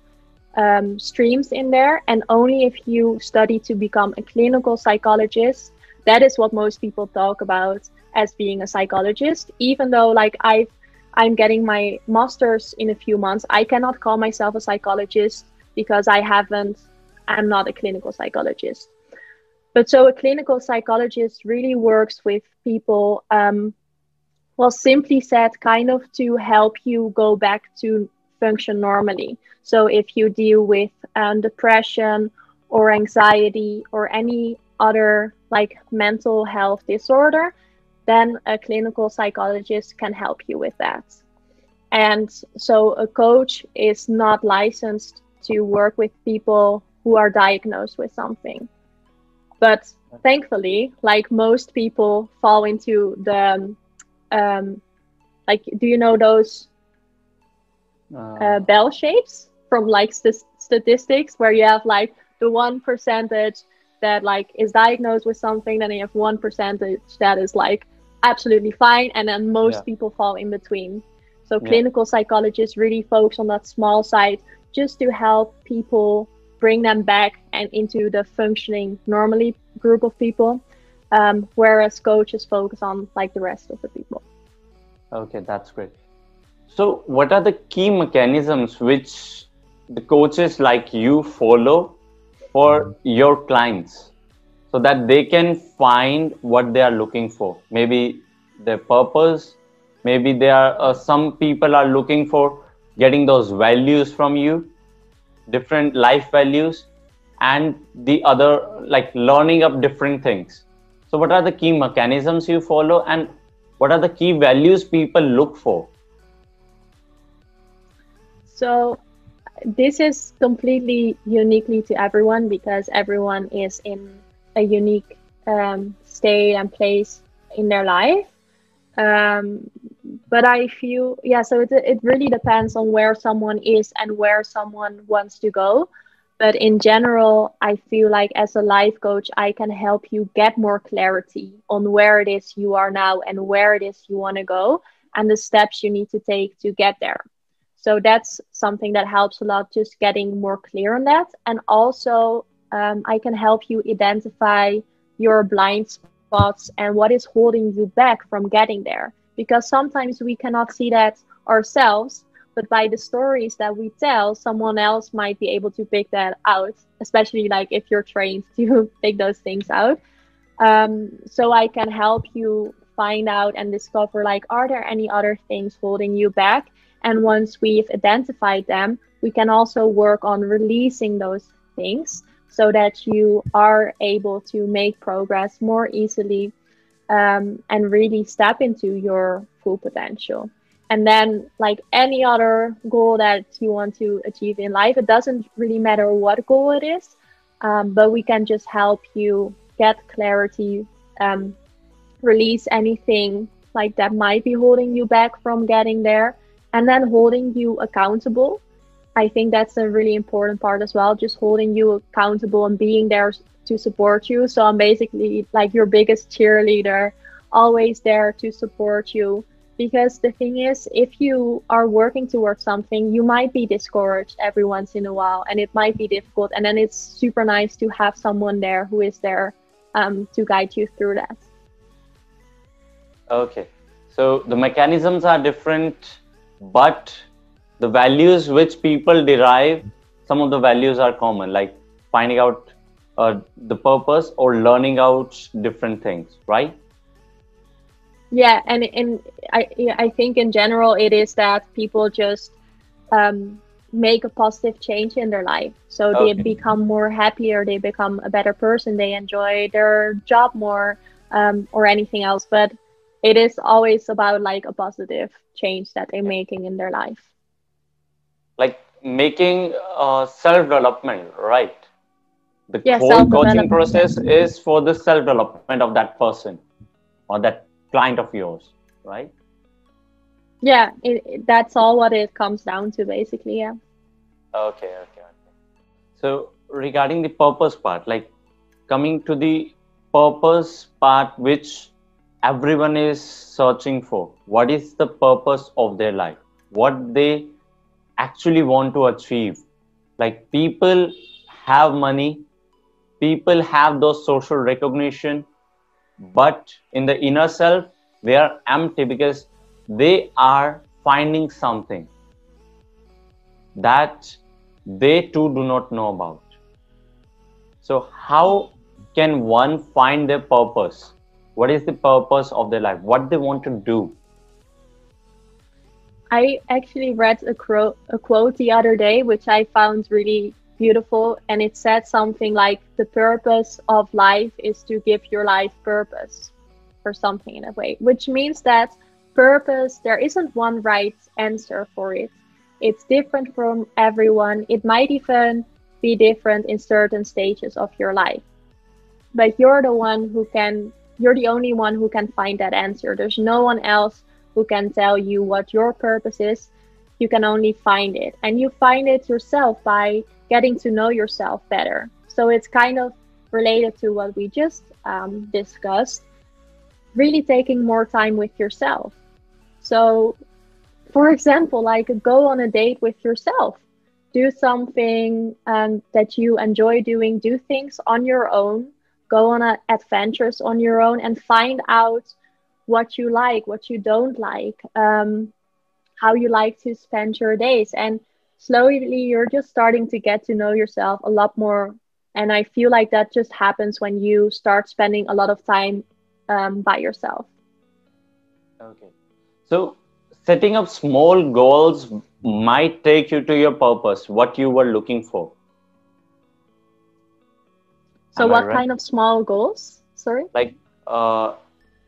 um, 0.57 0.99
streams 0.99 1.51
in 1.51 1.69
there. 1.69 2.01
And 2.07 2.23
only 2.29 2.63
if 2.63 2.87
you 2.87 3.19
study 3.21 3.59
to 3.59 3.75
become 3.75 4.13
a 4.17 4.21
clinical 4.21 4.77
psychologist, 4.77 5.71
that 6.05 6.21
is 6.21 6.37
what 6.37 6.53
most 6.53 6.81
people 6.81 7.07
talk 7.07 7.41
about 7.41 7.89
as 8.15 8.33
being 8.33 8.61
a 8.61 8.67
psychologist 8.67 9.51
even 9.59 9.89
though 9.89 10.09
like 10.09 10.35
i 10.41 10.65
i'm 11.15 11.35
getting 11.35 11.63
my 11.65 11.99
master's 12.07 12.73
in 12.77 12.89
a 12.89 12.95
few 12.95 13.17
months 13.17 13.45
i 13.49 13.63
cannot 13.63 13.99
call 13.99 14.17
myself 14.17 14.55
a 14.55 14.61
psychologist 14.61 15.45
because 15.75 16.07
i 16.07 16.21
haven't 16.21 16.77
i'm 17.27 17.47
not 17.47 17.67
a 17.67 17.73
clinical 17.73 18.11
psychologist. 18.11 18.89
But 19.73 19.89
so 19.89 20.07
a 20.07 20.13
clinical 20.13 20.59
psychologist 20.59 21.43
really 21.43 21.75
works 21.75 22.23
with 22.23 22.43
people 22.63 23.23
um, 23.29 23.73
well 24.57 24.71
simply 24.71 25.19
said 25.19 25.59
kind 25.59 25.89
of 25.89 26.09
to 26.13 26.37
help 26.37 26.75
you 26.85 27.11
go 27.13 27.35
back 27.35 27.63
to 27.81 28.09
function 28.39 28.79
normally. 28.79 29.37
So 29.63 29.87
if 29.87 30.15
you 30.15 30.29
deal 30.29 30.65
with 30.65 30.91
um, 31.15 31.41
depression 31.41 32.31
or 32.69 32.91
anxiety 32.91 33.83
or 33.91 34.11
any 34.13 34.57
other 34.79 35.33
like 35.51 35.77
mental 35.91 36.45
health 36.45 36.83
disorder 36.87 37.53
then 38.05 38.37
a 38.45 38.57
clinical 38.57 39.09
psychologist 39.09 39.97
can 39.97 40.13
help 40.13 40.41
you 40.47 40.57
with 40.57 40.77
that. 40.77 41.03
And 41.91 42.29
so 42.57 42.93
a 42.93 43.07
coach 43.07 43.65
is 43.75 44.09
not 44.09 44.43
licensed 44.43 45.21
to 45.43 45.61
work 45.61 45.97
with 45.97 46.11
people 46.25 46.83
who 47.03 47.15
are 47.15 47.29
diagnosed 47.29 47.97
with 47.97 48.13
something. 48.13 48.67
But 49.59 49.85
thankfully 50.23 50.93
like 51.01 51.29
most 51.31 51.73
people 51.73 52.29
fall 52.41 52.63
into 52.63 53.15
the 53.23 53.75
um, 54.31 54.81
like 55.47 55.63
do 55.77 55.87
you 55.87 55.97
know 55.97 56.17
those 56.17 56.67
uh, 58.15 58.19
uh, 58.41 58.59
bell 58.59 58.89
shapes 58.91 59.49
from 59.69 59.87
like 59.87 60.13
st- 60.13 60.43
statistics 60.59 61.35
where 61.37 61.51
you 61.51 61.63
have 61.63 61.81
like 61.85 62.15
the 62.39 62.49
one 62.49 62.79
percentage 62.79 63.59
that 64.01 64.23
like 64.23 64.49
is 64.55 64.71
diagnosed 64.71 65.25
with 65.25 65.37
something 65.37 65.79
then 65.79 65.91
you 65.91 66.01
have 66.01 66.13
one 66.15 66.37
percentage 66.37 66.99
that 67.19 67.37
is 67.37 67.55
like 67.55 67.85
absolutely 68.25 68.71
fine 68.71 69.11
and 69.15 69.27
then 69.27 69.51
most 69.51 69.75
yeah. 69.75 69.89
people 69.89 70.09
fall 70.09 70.35
in 70.35 70.49
between. 70.49 71.01
So 71.47 71.59
yeah. 71.61 71.69
clinical 71.69 72.05
psychologists 72.05 72.75
really 72.75 73.03
focus 73.03 73.39
on 73.39 73.47
that 73.47 73.67
small 73.67 74.03
side 74.03 74.39
just 74.73 74.99
to 74.99 75.11
help 75.11 75.63
people 75.63 76.27
bring 76.59 76.81
them 76.81 77.03
back 77.03 77.33
and 77.53 77.69
into 77.71 78.09
the 78.09 78.23
functioning 78.23 78.97
normally 79.05 79.55
group 79.79 80.03
of 80.03 80.17
people 80.17 80.59
um, 81.11 81.47
whereas 81.55 81.99
coaches 81.99 82.45
focus 82.45 82.81
on 82.81 83.07
like 83.15 83.33
the 83.33 83.39
rest 83.39 83.69
of 83.69 83.81
the 83.81 83.89
people. 83.89 84.21
Okay 85.13 85.39
that's 85.39 85.71
great. 85.71 85.91
So 86.67 87.03
what 87.05 87.31
are 87.31 87.41
the 87.41 87.53
key 87.53 87.89
mechanisms 87.89 88.79
which 88.79 89.45
the 89.89 90.01
coaches 90.01 90.59
like 90.59 90.93
you 90.93 91.21
follow 91.23 91.95
for 92.51 92.95
your 93.03 93.45
clients 93.45 94.11
so 94.75 94.79
that 94.87 95.07
they 95.07 95.23
can 95.23 95.55
find 95.55 96.33
what 96.41 96.73
they 96.73 96.81
are 96.81 96.91
looking 96.91 97.29
for. 97.29 97.63
Maybe 97.71 98.21
their 98.59 98.77
purpose 98.77 99.55
maybe 100.03 100.33
there 100.33 100.55
are 100.55 100.75
uh, 100.79 100.93
some 100.93 101.37
people 101.37 101.75
are 101.75 101.87
looking 101.87 102.25
for 102.27 102.63
getting 102.99 103.25
those 103.25 103.51
values 103.51 104.13
from 104.13 104.35
you 104.37 104.69
different 105.49 105.95
life 105.95 106.29
values 106.31 106.85
and 107.41 107.75
the 108.09 108.23
other 108.23 108.51
like 108.95 109.11
learning 109.15 109.63
of 109.63 109.81
different 109.81 110.23
things. 110.23 110.65
So 111.07 111.17
what 111.17 111.31
are 111.31 111.41
the 111.41 111.51
key 111.51 111.71
mechanisms 111.77 112.47
you 112.49 112.61
follow 112.61 113.03
and 113.05 113.29
what 113.77 113.91
are 113.91 113.99
the 113.99 114.09
key 114.09 114.31
values 114.33 114.83
people 114.83 115.21
look 115.21 115.57
for? 115.57 115.89
So 118.45 118.99
this 119.65 119.99
is 119.99 120.33
completely 120.39 121.17
uniquely 121.25 121.81
to 121.83 122.01
everyone 122.01 122.49
because 122.49 122.89
everyone 122.93 123.47
is 123.49 123.81
in 123.83 124.24
a 124.55 124.61
unique 124.61 125.17
um, 125.47 125.95
state 126.03 126.55
and 126.55 126.71
place 126.71 127.21
in 127.57 127.67
their 127.69 127.83
life 127.83 128.27
um, 128.97 129.69
but 130.29 130.45
I 130.45 130.67
feel 130.67 131.17
yeah. 131.23 131.41
So 131.41 131.61
it 131.61 131.69
it 131.71 131.99
really 132.03 132.27
depends 132.27 132.75
on 132.75 132.91
where 132.91 133.13
someone 133.15 133.59
is 133.59 133.91
and 133.97 134.17
where 134.17 134.43
someone 134.43 135.01
wants 135.07 135.39
to 135.39 135.51
go. 135.51 135.89
But 136.39 136.55
in 136.55 136.79
general, 136.79 137.55
I 137.61 137.75
feel 137.75 138.09
like 138.11 138.31
as 138.35 138.55
a 138.55 138.61
life 138.61 138.99
coach, 139.01 139.29
I 139.37 139.51
can 139.51 139.69
help 139.69 140.05
you 140.11 140.29
get 140.35 140.57
more 140.57 140.79
clarity 140.79 141.53
on 141.69 141.91
where 141.91 142.19
it 142.21 142.27
is 142.27 142.53
you 142.57 142.75
are 142.75 142.91
now 142.91 143.21
and 143.21 143.47
where 143.47 143.75
it 143.75 143.83
is 143.83 144.03
you 144.07 144.17
want 144.17 144.37
to 144.37 144.43
go 144.43 144.81
and 145.15 145.29
the 145.29 145.37
steps 145.37 145.83
you 145.83 145.89
need 145.91 146.09
to 146.09 146.19
take 146.19 146.57
to 146.59 146.71
get 146.71 146.95
there. 146.99 147.21
So 147.75 147.99
that's 148.03 148.41
something 148.51 148.93
that 148.93 149.07
helps 149.07 149.41
a 149.41 149.45
lot, 149.45 149.71
just 149.73 149.99
getting 149.99 150.39
more 150.41 150.57
clear 150.57 150.95
on 150.95 151.03
that. 151.05 151.27
And 151.45 151.59
also, 151.67 152.45
um, 152.71 153.03
I 153.05 153.19
can 153.19 153.33
help 153.33 153.69
you 153.69 153.81
identify 153.89 154.79
your 155.17 155.43
blind 155.43 155.89
spots 155.89 156.69
and 156.77 156.95
what 156.95 157.11
is 157.11 157.25
holding 157.25 157.73
you 157.73 157.87
back 157.95 158.27
from 158.29 158.49
getting 158.49 158.83
there. 158.83 159.13
Because 159.35 159.67
sometimes 159.67 160.21
we 160.21 160.35
cannot 160.35 160.71
see 160.71 160.89
that 160.89 161.17
ourselves 161.47 162.25
but 162.55 162.67
by 162.69 162.87
the 162.87 162.97
stories 162.97 163.55
that 163.57 163.75
we 163.75 163.89
tell 163.99 164.33
someone 164.33 164.77
else 164.77 165.13
might 165.13 165.37
be 165.39 165.49
able 165.49 165.69
to 165.69 165.85
pick 165.85 166.09
that 166.11 166.37
out 166.45 166.73
especially 167.01 167.47
like 167.49 167.67
if 167.69 167.83
you're 167.91 168.01
trained 168.01 168.43
to 168.55 168.89
pick 169.01 169.17
those 169.17 169.37
things 169.39 169.69
out. 169.69 169.99
Um, 170.59 171.09
so 171.25 171.51
i 171.51 171.67
can 171.67 171.91
help 171.91 172.23
you 172.33 172.73
find 172.95 173.27
out 173.27 173.55
and 173.57 173.73
discover 173.73 174.23
like 174.23 174.45
are 174.49 174.69
there 174.69 174.87
any 174.87 175.09
other 175.09 175.37
things 175.49 175.77
holding 175.81 176.15
you 176.15 176.29
back? 176.29 176.69
And 177.03 177.21
once 177.21 177.61
we've 177.61 177.89
identified 177.93 178.65
them 178.67 178.97
we 179.21 179.31
can 179.31 179.49
also 179.49 179.85
work 179.85 180.23
on 180.23 180.41
releasing 180.41 181.19
those 181.19 181.45
things 181.75 182.23
so 182.55 182.71
that 182.71 183.05
you 183.05 183.43
are 183.53 183.93
able 183.99 184.39
to 184.39 184.65
make 184.65 184.97
progress 184.99 185.59
more 185.59 185.89
easily 185.91 186.53
um, 187.09 187.61
and 187.69 187.91
really 187.91 188.23
step 188.23 188.61
into 188.61 188.93
your 188.93 189.45
full 189.61 189.77
potential. 189.77 190.49
And 190.89 191.05
then, 191.05 191.49
like 191.59 191.79
any 191.91 192.23
other 192.23 192.75
goal 192.87 193.17
that 193.17 193.45
you 193.59 193.71
want 193.71 193.97
to 193.97 194.21
achieve 194.23 194.59
in 194.59 194.71
life, 194.71 194.97
it 194.97 195.07
doesn't 195.07 195.49
really 195.57 195.79
matter 195.79 196.13
what 196.13 196.45
goal 196.45 196.71
it 196.71 196.83
is, 196.83 197.15
um, 197.61 197.93
but 197.93 198.11
we 198.11 198.21
can 198.23 198.45
just 198.45 198.67
help 198.67 199.01
you 199.15 199.53
get 199.77 199.97
clarity, 200.07 200.87
um, 201.19 201.55
release 202.21 202.67
anything 202.71 203.49
like 203.73 203.95
that 203.97 204.13
might 204.13 204.43
be 204.43 204.53
holding 204.53 204.95
you 204.95 205.05
back 205.05 205.41
from 205.41 205.65
getting 205.65 206.03
there, 206.03 206.37
and 206.71 206.87
then 206.87 207.09
holding 207.09 207.53
you 207.53 207.77
accountable. 207.81 208.61
I 209.15 209.29
think 209.29 209.51
that's 209.51 209.77
a 209.77 209.89
really 209.89 210.15
important 210.15 210.59
part 210.59 210.81
as 210.81 210.93
well, 210.93 211.15
just 211.15 211.37
holding 211.37 211.75
you 211.75 211.91
accountable 211.93 212.65
and 212.65 212.77
being 212.77 213.07
there 213.07 213.33
to 213.65 213.77
support 213.77 214.29
you. 214.29 214.47
So 214.47 214.65
I'm 214.65 214.77
basically 214.77 215.47
like 215.53 215.73
your 215.73 215.85
biggest 215.85 216.29
cheerleader, 216.29 217.11
always 217.51 218.01
there 218.01 218.33
to 218.33 218.51
support 218.51 219.13
you. 219.13 219.45
Because 219.77 220.19
the 220.19 220.31
thing 220.31 220.59
is, 220.59 220.87
if 220.93 221.19
you 221.19 221.61
are 221.69 221.85
working 221.87 222.27
towards 222.27 222.63
something, 222.63 223.13
you 223.13 223.23
might 223.23 223.51
be 223.51 223.65
discouraged 223.65 224.37
every 224.39 224.63
once 224.63 224.95
in 224.95 225.05
a 225.05 225.13
while 225.13 225.43
and 225.49 225.59
it 225.59 225.69
might 225.73 225.97
be 225.97 226.07
difficult. 226.07 226.51
And 226.55 226.63
then 226.63 226.77
it's 226.77 226.95
super 226.95 227.43
nice 227.43 227.75
to 227.77 227.89
have 227.89 228.15
someone 228.15 228.61
there 228.61 228.85
who 228.85 229.01
is 229.01 229.17
there 229.17 229.53
um, 229.93 230.29
to 230.33 230.45
guide 230.45 230.77
you 230.77 230.87
through 230.97 231.15
that. 231.15 231.37
Okay. 233.29 233.67
So 234.15 234.39
the 234.47 234.55
mechanisms 234.55 235.25
are 235.25 235.41
different, 235.41 236.19
but 236.61 237.13
the 237.79 237.89
values 237.89 238.49
which 238.49 238.81
people 238.81 239.25
derive, 239.25 239.83
some 240.27 240.41
of 240.41 240.49
the 240.49 240.59
values 240.59 240.99
are 240.99 241.13
common, 241.13 241.51
like 241.51 241.75
finding 242.11 242.39
out 242.39 242.71
uh, 243.17 243.39
the 243.57 243.75
purpose 243.75 244.31
or 244.37 244.57
learning 244.57 244.99
out 244.99 245.37
different 245.61 246.01
things, 246.01 246.37
right? 246.47 246.75
Yeah, 248.31 248.61
and 248.65 248.83
and 248.83 249.19
I 249.53 249.67
I 249.97 250.09
think 250.09 250.37
in 250.37 250.51
general 250.51 250.93
it 250.95 251.13
is 251.13 251.35
that 251.35 251.71
people 251.73 252.09
just 252.09 252.51
um, 253.11 253.61
make 253.93 254.23
a 254.23 254.29
positive 254.29 254.79
change 254.81 255.15
in 255.15 255.29
their 255.29 255.43
life, 255.43 255.73
so 255.87 256.15
okay. 256.15 256.33
they 256.33 256.41
become 256.41 256.85
more 256.85 257.09
happier, 257.09 257.63
they 257.65 257.77
become 257.77 258.19
a 258.23 258.29
better 258.29 258.53
person, 258.53 258.97
they 258.97 259.13
enjoy 259.13 259.69
their 259.71 260.15
job 260.25 260.53
more, 260.53 260.97
um, 261.31 261.67
or 261.71 261.85
anything 261.85 262.23
else. 262.23 262.47
But 262.49 262.73
it 263.23 263.37
is 263.37 263.59
always 263.59 264.09
about 264.09 264.41
like 264.41 264.65
a 264.65 264.73
positive 264.73 265.31
change 265.55 265.93
that 265.93 266.09
they're 266.11 266.23
making 266.23 266.65
in 266.65 266.77
their 266.77 266.91
life. 266.91 267.23
Like 268.57 268.79
making 269.03 269.73
uh, 269.95 270.25
self 270.25 270.63
development, 270.63 271.31
right? 271.37 271.75
the 272.69 272.83
whole 272.97 273.27
coaching 273.29 273.67
process 273.67 274.17
is 274.17 274.57
for 274.59 274.81
the 274.81 274.93
self 274.93 275.19
development 275.19 275.69
of 275.81 275.93
that 275.93 276.17
person 276.19 276.59
or 277.27 277.39
that 277.39 277.67
client 277.91 278.19
of 278.19 278.33
yours 278.33 278.73
right? 279.03 279.31
Yeah 280.61 280.91
it, 281.03 281.23
it, 281.25 281.45
that's 281.47 281.75
all 281.75 281.97
what 281.97 282.13
it 282.13 282.33
comes 282.33 282.63
down 282.63 282.91
to 282.91 283.05
basically 283.05 283.59
yeah. 283.59 283.73
Okay 284.53 284.87
okay 285.03 285.21
okay. 285.21 285.53
So 286.15 286.51
regarding 286.69 287.21
the 287.21 287.29
purpose 287.29 287.75
part 287.75 288.07
like 288.07 288.29
coming 288.87 289.21
to 289.23 289.35
the 289.35 289.73
purpose 290.13 290.87
part 290.99 291.37
which 291.37 291.89
everyone 292.43 292.95
is 292.97 293.21
searching 293.21 294.01
for 294.01 294.31
what 294.45 294.71
is 294.71 294.93
the 294.95 295.07
purpose 295.07 295.71
of 295.77 295.97
their 295.97 296.11
life? 296.11 296.37
What 296.69 297.13
they 297.13 297.47
actually 298.17 298.63
want 298.63 298.93
to 298.93 299.05
achieve 299.07 299.57
like 300.17 300.49
people 300.51 301.11
have 301.65 301.93
money 301.93 302.29
people 303.19 303.61
have 303.61 303.99
those 303.99 304.25
social 304.25 304.57
recognition 304.57 305.43
but 306.33 306.73
in 306.93 307.05
the 307.05 307.17
inner 307.19 307.47
self 307.47 307.85
they 308.23 308.35
are 308.35 308.59
empty 308.67 309.03
because 309.03 309.47
they 309.87 310.31
are 310.37 310.81
finding 311.03 311.49
something 311.49 312.07
that 313.75 314.35
they 314.85 315.21
too 315.33 315.47
do 315.55 315.63
not 315.63 315.91
know 315.91 316.09
about 316.09 316.41
so 317.81 318.07
how 318.11 318.71
can 319.15 319.41
one 319.41 319.77
find 319.93 320.29
their 320.29 320.39
purpose? 320.39 321.13
What 321.53 321.71
is 321.71 321.85
the 321.85 321.93
purpose 321.93 322.51
of 322.51 322.69
their 322.71 322.81
life? 322.81 322.99
What 323.01 323.29
they 323.29 323.37
want 323.37 323.63
to 323.63 323.69
do? 323.69 324.15
I 326.31 326.59
actually 326.69 327.13
read 327.13 327.43
a, 327.43 327.53
cro- 327.53 327.95
a 328.09 328.17
quote 328.17 328.57
the 328.57 328.71
other 328.71 328.95
day, 328.95 329.23
which 329.23 329.47
I 329.47 329.65
found 329.65 330.07
really 330.09 330.53
beautiful. 330.77 331.37
And 331.49 331.61
it 331.61 331.77
said 331.77 332.07
something 332.07 332.53
like, 332.53 332.81
The 332.97 333.05
purpose 333.05 333.79
of 333.87 334.13
life 334.13 334.51
is 334.57 334.83
to 334.83 334.99
give 335.01 335.21
your 335.31 335.45
life 335.45 335.71
purpose, 335.83 336.51
or 337.05 337.13
something 337.13 337.55
in 337.55 337.65
a 337.65 337.71
way, 337.73 337.97
which 337.99 338.27
means 338.27 338.61
that 338.61 338.95
purpose, 339.35 339.99
there 340.03 340.17
isn't 340.17 340.55
one 340.55 340.81
right 340.81 341.15
answer 341.37 341.87
for 341.93 342.15
it. 342.15 342.31
It's 342.81 343.03
different 343.03 343.53
from 343.53 343.87
everyone. 343.97 344.65
It 344.69 344.83
might 344.83 345.11
even 345.11 345.65
be 346.01 346.15
different 346.15 346.65
in 346.65 346.77
certain 346.77 347.23
stages 347.23 347.77
of 347.77 347.91
your 347.97 348.13
life. 348.13 348.41
But 349.33 349.59
you're 349.59 349.81
the 349.81 349.93
one 349.93 350.29
who 350.29 350.45
can, 350.45 350.91
you're 351.19 351.35
the 351.35 351.47
only 351.47 351.73
one 351.73 351.95
who 351.95 352.09
can 352.09 352.27
find 352.29 352.59
that 352.59 352.73
answer. 352.73 353.15
There's 353.15 353.37
no 353.37 353.63
one 353.63 353.79
else 353.79 354.23
who 354.55 354.65
can 354.65 354.91
tell 354.91 355.17
you 355.17 355.43
what 355.43 355.73
your 355.73 355.93
purpose 355.93 356.39
is. 356.39 356.69
You 357.19 357.29
can 357.29 357.43
only 357.43 357.73
find 357.73 358.15
it. 358.15 358.35
And 358.43 358.59
you 358.59 358.69
find 358.69 359.07
it 359.07 359.29
yourself 359.29 359.83
by 359.83 360.23
getting 360.49 360.79
to 360.79 360.91
know 360.91 361.09
yourself 361.09 361.61
better. 361.69 362.09
So 362.27 362.49
it's 362.49 362.67
kind 362.67 362.97
of 362.97 363.13
related 363.51 363.97
to 363.99 364.09
what 364.09 364.35
we 364.35 364.47
just 364.47 364.83
um, 365.05 365.45
discussed 365.53 366.23
really 367.15 367.41
taking 367.41 367.83
more 367.83 368.05
time 368.05 368.35
with 368.35 368.51
yourself. 368.59 369.13
So, 369.81 370.35
for 371.11 371.31
example, 371.31 371.81
like 371.81 372.11
go 372.21 372.47
on 372.47 372.59
a 372.59 372.67
date 372.67 373.01
with 373.01 373.15
yourself, 373.23 373.77
do 374.33 374.51
something 374.51 375.55
um, 375.65 376.01
that 376.11 376.37
you 376.37 376.59
enjoy 376.59 377.01
doing, 377.01 377.39
do 377.39 377.57
things 377.57 377.99
on 378.05 378.25
your 378.25 378.49
own, 378.51 378.89
go 379.29 379.49
on 379.51 379.61
a, 379.61 379.79
adventures 379.87 380.59
on 380.61 380.79
your 380.79 381.01
own, 381.01 381.21
and 381.21 381.41
find 381.41 381.81
out 381.87 382.25
what 382.85 383.17
you 383.17 383.31
like, 383.31 383.67
what 383.67 383.89
you 383.89 383.99
don't 383.99 384.37
like, 384.39 384.79
um, 384.95 385.51
how 386.19 386.33
you 386.33 386.49
like 386.49 386.77
to 386.79 386.95
spend 386.95 387.39
your 387.39 387.55
days. 387.55 387.91
And 387.95 388.19
slowly 388.57 389.21
you're 389.29 389.47
just 389.47 389.69
starting 389.69 390.07
to 390.09 390.19
get 390.19 390.43
to 390.45 390.55
know 390.55 390.71
yourself 390.71 391.19
a 391.23 391.29
lot 391.29 391.57
more. 391.57 391.95
And 392.35 392.51
I 392.51 392.63
feel 392.63 392.89
like 392.91 393.11
that 393.11 393.33
just 393.33 393.53
happens 393.53 393.99
when 394.01 394.21
you 394.21 394.49
start 394.51 394.89
spending 394.89 395.25
a 395.27 395.33
lot 395.33 395.49
of 395.49 395.63
time 395.65 396.03
um, 396.49 396.81
by 396.81 396.97
yourself. 396.97 397.45
Okay. 398.81 399.09
So 399.65 399.95
setting 400.43 400.75
up 400.75 400.87
small 400.87 401.51
goals 401.51 402.11
might 402.43 403.03
take 403.03 403.31
you 403.31 403.41
to 403.41 403.57
your 403.57 403.71
purpose, 403.73 404.29
what 404.29 404.57
you 404.57 404.69
were 404.69 404.85
looking 404.85 405.23
for. 405.23 405.51
So, 408.31 408.47
Am 408.47 408.47
what 408.47 408.65
right? 408.65 408.69
kind 408.69 408.91
of 408.91 409.01
small 409.01 409.43
goals? 409.43 410.01
Sorry? 410.15 410.45
Like, 410.53 410.75
uh, 411.07 411.53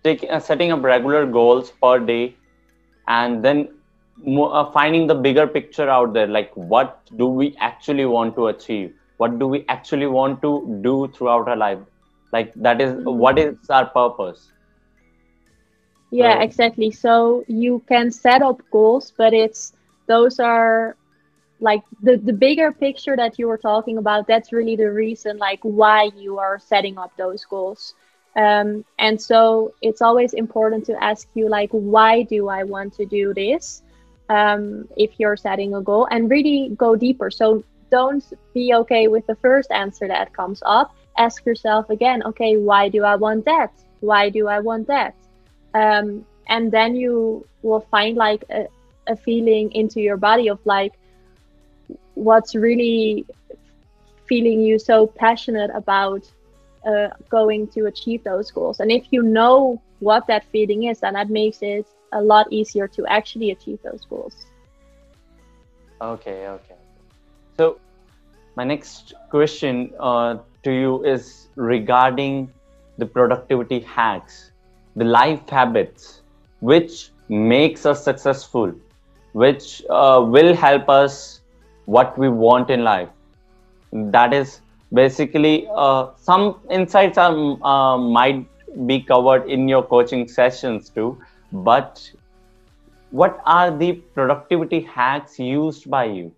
taking 0.08 0.30
uh, 0.30 0.40
setting 0.40 0.72
up 0.72 0.84
regular 0.84 1.26
goals 1.26 1.72
per 1.84 2.00
day 2.00 2.36
and 3.08 3.44
then 3.44 3.68
uh, 4.28 4.66
finding 4.72 5.08
the 5.08 5.16
bigger 5.16 5.48
picture 5.48 5.90
out 5.90 6.14
there 6.14 6.28
like 6.28 6.52
what 6.56 7.00
do 7.18 7.28
we 7.28 7.56
actually 7.60 8.06
want 8.06 8.36
to 8.36 8.48
achieve? 8.48 8.94
What 9.18 9.40
do 9.40 9.48
we 9.48 9.66
actually 9.70 10.08
want 10.08 10.42
to 10.44 10.80
do 10.84 11.08
throughout 11.16 11.48
our 11.50 11.58
life? 11.58 11.80
Like 12.34 12.54
that 12.56 12.82
is, 12.82 12.94
mm-hmm. 12.94 13.18
what 13.18 13.40
is 13.40 13.56
our 13.70 13.86
purpose? 13.86 14.52
Yeah 16.12 16.36
so, 16.38 16.42
exactly. 16.42 16.92
So 16.92 17.44
you 17.48 17.84
can 17.88 18.12
set 18.12 18.42
up 18.42 18.62
goals 18.72 19.12
but 19.18 19.34
it's 19.34 19.74
those 20.08 20.40
are 20.40 20.98
like 21.60 21.84
the 22.02 22.18
the 22.18 22.34
bigger 22.34 22.72
picture 22.72 23.16
that 23.16 23.40
you 23.40 23.48
were 23.48 23.58
talking 23.58 23.98
about 23.98 24.28
that's 24.28 24.52
really 24.52 24.76
the 24.76 24.92
reason 24.92 25.38
like 25.38 25.60
why 25.64 26.10
you 26.16 26.38
are 26.40 26.60
setting 26.60 26.98
up 26.98 27.12
those 27.18 27.46
goals 27.46 27.94
um, 28.38 28.86
and 29.00 29.20
so 29.20 29.74
it's 29.82 30.02
always 30.02 30.34
important 30.34 30.86
to 30.86 31.04
ask 31.04 31.28
you, 31.34 31.50
like, 31.50 31.72
why 31.72 32.22
do 32.22 32.48
I 32.48 32.64
want 32.64 32.94
to 32.94 33.06
do 33.06 33.34
this? 33.34 33.82
Um, 34.30 34.88
if 34.96 35.12
you're 35.18 35.38
setting 35.38 35.74
a 35.74 35.82
goal 35.82 36.08
and 36.12 36.30
really 36.30 36.72
go 36.76 36.96
deeper. 36.96 37.32
So 37.32 37.64
don't 37.90 38.24
be 38.54 38.74
okay 38.74 39.08
with 39.08 39.26
the 39.26 39.36
first 39.36 39.72
answer 39.72 40.08
that 40.08 40.34
comes 40.34 40.62
up. 40.66 40.94
Ask 41.18 41.46
yourself 41.46 41.90
again, 41.90 42.22
okay, 42.24 42.58
why 42.58 42.90
do 42.90 43.04
I 43.04 43.16
want 43.16 43.46
that? 43.46 43.72
Why 44.02 44.30
do 44.30 44.48
I 44.48 44.60
want 44.60 44.88
that? 44.88 45.16
Um, 45.74 46.26
and 46.48 46.72
then 46.72 46.96
you 46.96 47.48
will 47.64 47.88
find 47.90 48.18
like 48.18 48.44
a, 48.50 48.68
a 49.08 49.16
feeling 49.16 49.72
into 49.72 50.02
your 50.02 50.18
body 50.18 50.50
of 50.50 50.60
like 50.66 50.94
what's 52.14 52.54
really 52.54 53.26
feeling 54.28 54.62
you 54.62 54.78
so 54.78 55.08
passionate 55.08 55.72
about 55.74 56.30
uh, 56.88 57.10
going 57.30 57.68
to 57.68 57.86
achieve 57.86 58.24
those 58.24 58.52
goals. 58.52 58.80
And 58.80 58.92
if 58.92 59.08
you 59.12 59.22
know 59.22 59.82
what 60.00 60.26
that 60.28 60.46
feeling 60.52 60.84
is, 60.84 61.02
then 61.02 61.14
that 61.14 61.30
makes 61.30 61.60
it 61.62 61.86
a 62.14 62.22
lot 62.22 62.48
easier 62.52 62.88
to 62.88 63.06
actually 63.08 63.52
achieve 63.52 63.80
those 63.84 64.06
goals. 64.10 64.34
Okay, 66.02 66.48
okay. 66.48 66.76
So, 67.58 67.80
my 68.56 68.64
next 68.64 69.14
question 69.30 69.92
uh, 70.00 70.38
to 70.64 70.72
you 70.72 71.04
is 71.04 71.48
regarding 71.56 72.52
the 72.98 73.06
productivity 73.06 73.80
hacks, 73.82 74.52
the 74.96 75.06
life 75.06 75.48
habits, 75.50 76.22
which 76.60 77.12
makes 77.30 77.86
us 77.86 78.04
successful, 78.04 78.74
which 79.34 79.84
uh, 79.90 80.24
will 80.26 80.56
help 80.56 80.90
us 80.90 81.42
what 81.86 82.18
we 82.18 82.30
want 82.30 82.70
in 82.70 82.84
life. 82.84 83.10
That 83.92 84.34
is 84.34 84.62
basically 84.94 85.68
uh, 85.76 86.08
some 86.16 86.60
insights 86.70 87.18
are 87.18 87.34
uh, 87.64 87.98
might 87.98 88.48
be 88.86 89.02
covered 89.02 89.50
in 89.50 89.68
your 89.68 89.84
coaching 89.84 90.28
sessions 90.28 90.90
too 90.90 91.18
but 91.52 92.10
what 93.12 93.42
are 93.46 93.76
the 93.76 93.94
productivity 93.94 94.82
hacks 94.82 95.40
used 95.40 95.90
by 95.90 96.06
you 96.06 96.32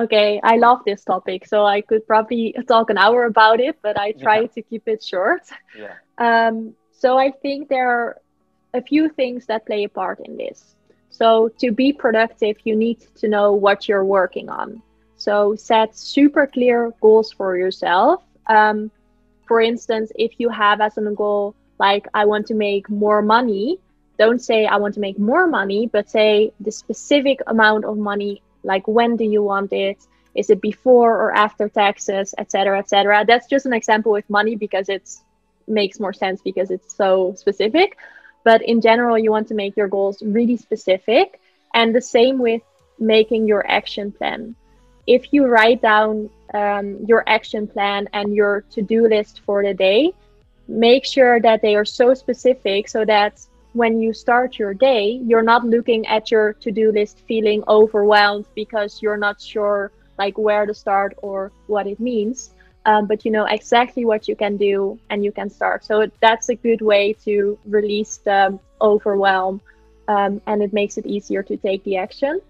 okay 0.00 0.40
i 0.42 0.56
love 0.56 0.80
this 0.84 1.04
topic 1.04 1.46
so 1.46 1.64
i 1.64 1.80
could 1.80 2.06
probably 2.06 2.54
talk 2.68 2.90
an 2.90 2.98
hour 2.98 3.24
about 3.24 3.60
it 3.60 3.78
but 3.82 3.98
i 3.98 4.12
try 4.12 4.40
yeah. 4.40 4.46
to 4.46 4.62
keep 4.62 4.86
it 4.86 5.02
short 5.02 5.42
yeah. 5.78 5.94
um, 6.18 6.74
so 6.92 7.16
i 7.16 7.30
think 7.30 7.68
there 7.68 7.88
are 7.88 8.20
a 8.74 8.82
few 8.82 9.08
things 9.08 9.46
that 9.46 9.64
play 9.66 9.84
a 9.84 9.88
part 9.88 10.20
in 10.24 10.36
this 10.36 10.74
so 11.10 11.48
to 11.58 11.70
be 11.70 11.92
productive 11.92 12.56
you 12.64 12.74
need 12.74 13.00
to 13.14 13.28
know 13.28 13.52
what 13.52 13.88
you're 13.88 14.04
working 14.04 14.48
on 14.48 14.82
so 15.24 15.54
set 15.56 15.96
super 15.96 16.46
clear 16.46 16.92
goals 17.00 17.32
for 17.32 17.56
yourself. 17.56 18.22
Um, 18.46 18.90
for 19.48 19.60
instance, 19.60 20.12
if 20.16 20.32
you 20.38 20.48
have 20.50 20.80
as 20.80 20.98
a 20.98 21.02
goal, 21.22 21.54
like 21.78 22.06
I 22.14 22.24
want 22.26 22.46
to 22.48 22.54
make 22.54 22.88
more 22.90 23.22
money, 23.22 23.78
don't 24.18 24.40
say 24.40 24.66
I 24.66 24.76
want 24.76 24.94
to 24.94 25.00
make 25.00 25.18
more 25.18 25.46
money, 25.46 25.88
but 25.92 26.10
say 26.10 26.52
the 26.60 26.70
specific 26.70 27.40
amount 27.46 27.84
of 27.84 27.96
money, 27.96 28.42
like 28.62 28.86
when 28.86 29.16
do 29.16 29.24
you 29.24 29.42
want 29.42 29.72
it? 29.72 29.98
Is 30.34 30.50
it 30.50 30.60
before 30.60 31.12
or 31.22 31.34
after 31.34 31.68
taxes, 31.68 32.34
etc., 32.38 32.78
etc. 32.80 33.24
That's 33.26 33.46
just 33.46 33.66
an 33.66 33.72
example 33.72 34.12
with 34.12 34.28
money 34.28 34.56
because 34.56 34.88
it 34.88 35.08
makes 35.66 35.98
more 36.00 36.12
sense 36.12 36.42
because 36.42 36.70
it's 36.70 36.94
so 36.94 37.34
specific. 37.36 37.96
But 38.44 38.60
in 38.62 38.80
general, 38.80 39.16
you 39.18 39.30
want 39.30 39.48
to 39.48 39.54
make 39.54 39.76
your 39.76 39.88
goals 39.88 40.22
really 40.22 40.56
specific. 40.56 41.40
And 41.72 41.94
the 41.94 42.02
same 42.02 42.38
with 42.38 42.62
making 42.98 43.46
your 43.48 43.64
action 43.68 44.12
plan 44.12 44.54
if 45.06 45.32
you 45.32 45.46
write 45.46 45.82
down 45.82 46.28
um, 46.54 46.98
your 47.06 47.24
action 47.28 47.66
plan 47.66 48.08
and 48.12 48.34
your 48.34 48.62
to-do 48.70 49.08
list 49.08 49.40
for 49.44 49.62
the 49.62 49.74
day 49.74 50.12
make 50.68 51.04
sure 51.04 51.40
that 51.40 51.60
they 51.62 51.74
are 51.74 51.84
so 51.84 52.14
specific 52.14 52.88
so 52.88 53.04
that 53.04 53.40
when 53.72 54.00
you 54.00 54.12
start 54.12 54.58
your 54.58 54.72
day 54.74 55.20
you're 55.24 55.42
not 55.42 55.64
looking 55.64 56.06
at 56.06 56.30
your 56.30 56.52
to-do 56.54 56.92
list 56.92 57.20
feeling 57.26 57.62
overwhelmed 57.68 58.46
because 58.54 59.02
you're 59.02 59.16
not 59.16 59.40
sure 59.40 59.90
like 60.18 60.38
where 60.38 60.64
to 60.66 60.74
start 60.74 61.14
or 61.22 61.52
what 61.66 61.86
it 61.86 61.98
means. 62.00 62.50
Um, 62.86 63.06
but 63.06 63.24
you 63.24 63.30
know 63.30 63.46
exactly 63.46 64.04
what 64.04 64.28
you 64.28 64.36
can 64.36 64.56
do 64.56 64.98
and 65.10 65.24
you 65.24 65.32
can 65.32 65.48
start. 65.50 65.84
So 65.84 66.10
that's 66.20 66.48
a 66.50 66.54
good 66.54 66.80
way 66.82 67.14
to 67.24 67.58
release 67.64 68.18
the 68.18 68.58
overwhelm 68.80 69.60
um, 70.08 70.40
and 70.46 70.62
it 70.62 70.72
makes 70.72 70.98
it 70.98 71.06
easier 71.06 71.42
to 71.42 71.56
take 71.56 71.82
the 71.84 71.96
action 71.96 72.40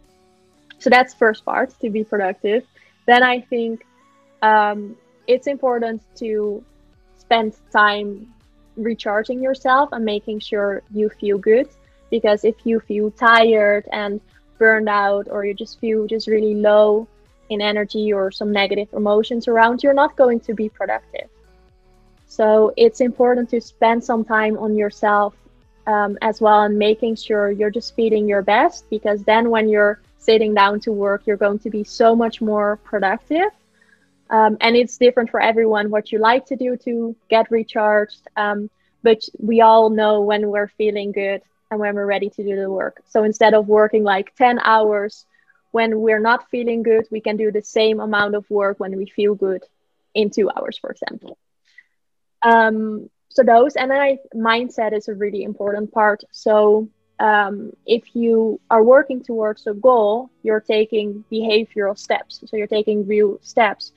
so 0.78 0.90
that's 0.90 1.14
first 1.14 1.44
part 1.44 1.70
to 1.80 1.90
be 1.90 2.04
productive. 2.04 2.64
Then 3.06 3.22
i 3.22 3.40
think 3.40 3.84
um, 4.42 4.96
it's 5.26 5.46
important 5.46 6.02
to 6.16 6.62
spend 7.16 7.56
time 7.72 8.32
recharging 8.76 9.42
yourself 9.42 9.88
and 9.92 10.04
making 10.04 10.40
sure 10.40 10.82
you 10.92 11.08
feel 11.08 11.38
good. 11.38 11.68
Because 12.10 12.44
if 12.44 12.54
you 12.64 12.80
feel 12.80 13.10
tired 13.10 13.88
and 13.92 14.20
burned 14.58 14.88
out 14.88 15.26
or 15.30 15.44
you 15.44 15.54
just 15.54 15.80
feel 15.80 16.06
just 16.06 16.28
really 16.28 16.54
low 16.54 17.08
in 17.50 17.60
energy 17.60 18.12
or 18.12 18.30
some 18.30 18.52
negative 18.52 18.88
emotions 18.94 19.48
around 19.48 19.82
you're 19.82 19.94
not 19.94 20.16
going 20.16 20.40
to 20.40 20.54
be 20.54 20.68
productive. 20.68 21.28
So 22.26 22.72
it's 22.76 23.00
important 23.00 23.50
to 23.50 23.60
spend 23.60 24.02
some 24.02 24.24
time 24.24 24.56
on 24.58 24.74
yourself 24.74 25.34
um, 25.86 26.18
as 26.22 26.40
well 26.40 26.62
and 26.62 26.78
making 26.78 27.16
sure 27.16 27.50
you're 27.50 27.70
just 27.70 27.94
feeling 27.94 28.28
your 28.28 28.42
best 28.42 28.88
because 28.90 29.22
then 29.24 29.50
when 29.50 29.68
you're 29.68 30.00
sitting 30.18 30.54
down 30.54 30.80
to 30.80 30.92
work, 30.92 31.22
you're 31.26 31.36
going 31.36 31.58
to 31.60 31.70
be 31.70 31.84
so 31.84 32.16
much 32.16 32.40
more 32.40 32.76
productive. 32.84 33.50
Um, 34.30 34.56
and 34.60 34.76
it's 34.76 34.96
different 34.96 35.30
for 35.30 35.40
everyone 35.40 35.90
what 35.90 36.10
you 36.10 36.18
like 36.18 36.46
to 36.46 36.56
do 36.56 36.76
to 36.78 37.14
get 37.28 37.50
recharged. 37.50 38.26
Um, 38.36 38.70
but 39.02 39.22
we 39.38 39.60
all 39.60 39.90
know 39.90 40.22
when 40.22 40.48
we're 40.48 40.68
feeling 40.68 41.12
good 41.12 41.42
and 41.70 41.78
when 41.78 41.94
we're 41.94 42.06
ready 42.06 42.30
to 42.30 42.42
do 42.42 42.56
the 42.56 42.70
work. 42.70 43.02
So 43.08 43.24
instead 43.24 43.54
of 43.54 43.68
working 43.68 44.02
like 44.02 44.34
10 44.36 44.58
hours 44.60 45.26
when 45.72 46.00
we're 46.00 46.20
not 46.20 46.48
feeling 46.50 46.84
good, 46.84 47.04
we 47.10 47.20
can 47.20 47.36
do 47.36 47.50
the 47.50 47.62
same 47.62 47.98
amount 48.00 48.36
of 48.36 48.48
work 48.48 48.78
when 48.78 48.96
we 48.96 49.06
feel 49.06 49.34
good 49.34 49.62
in 50.14 50.30
two 50.30 50.48
hours, 50.48 50.78
for 50.78 50.90
example. 50.90 51.36
Um, 52.42 53.10
so 53.34 53.42
those 53.42 53.76
and 53.76 53.90
then 53.90 54.00
I, 54.00 54.18
mindset 54.34 54.92
is 54.92 55.08
a 55.08 55.14
really 55.14 55.42
important 55.42 55.92
part. 55.92 56.22
So 56.30 56.88
um, 57.18 57.72
if 57.86 58.14
you 58.14 58.60
are 58.70 58.82
working 58.82 59.22
towards 59.22 59.66
a 59.66 59.74
goal, 59.74 60.30
you're 60.42 60.60
taking 60.60 61.24
behavioral 61.30 61.98
steps. 61.98 62.42
So 62.46 62.56
you're 62.56 62.66
taking 62.66 63.06
real 63.06 63.38
steps. 63.42 63.92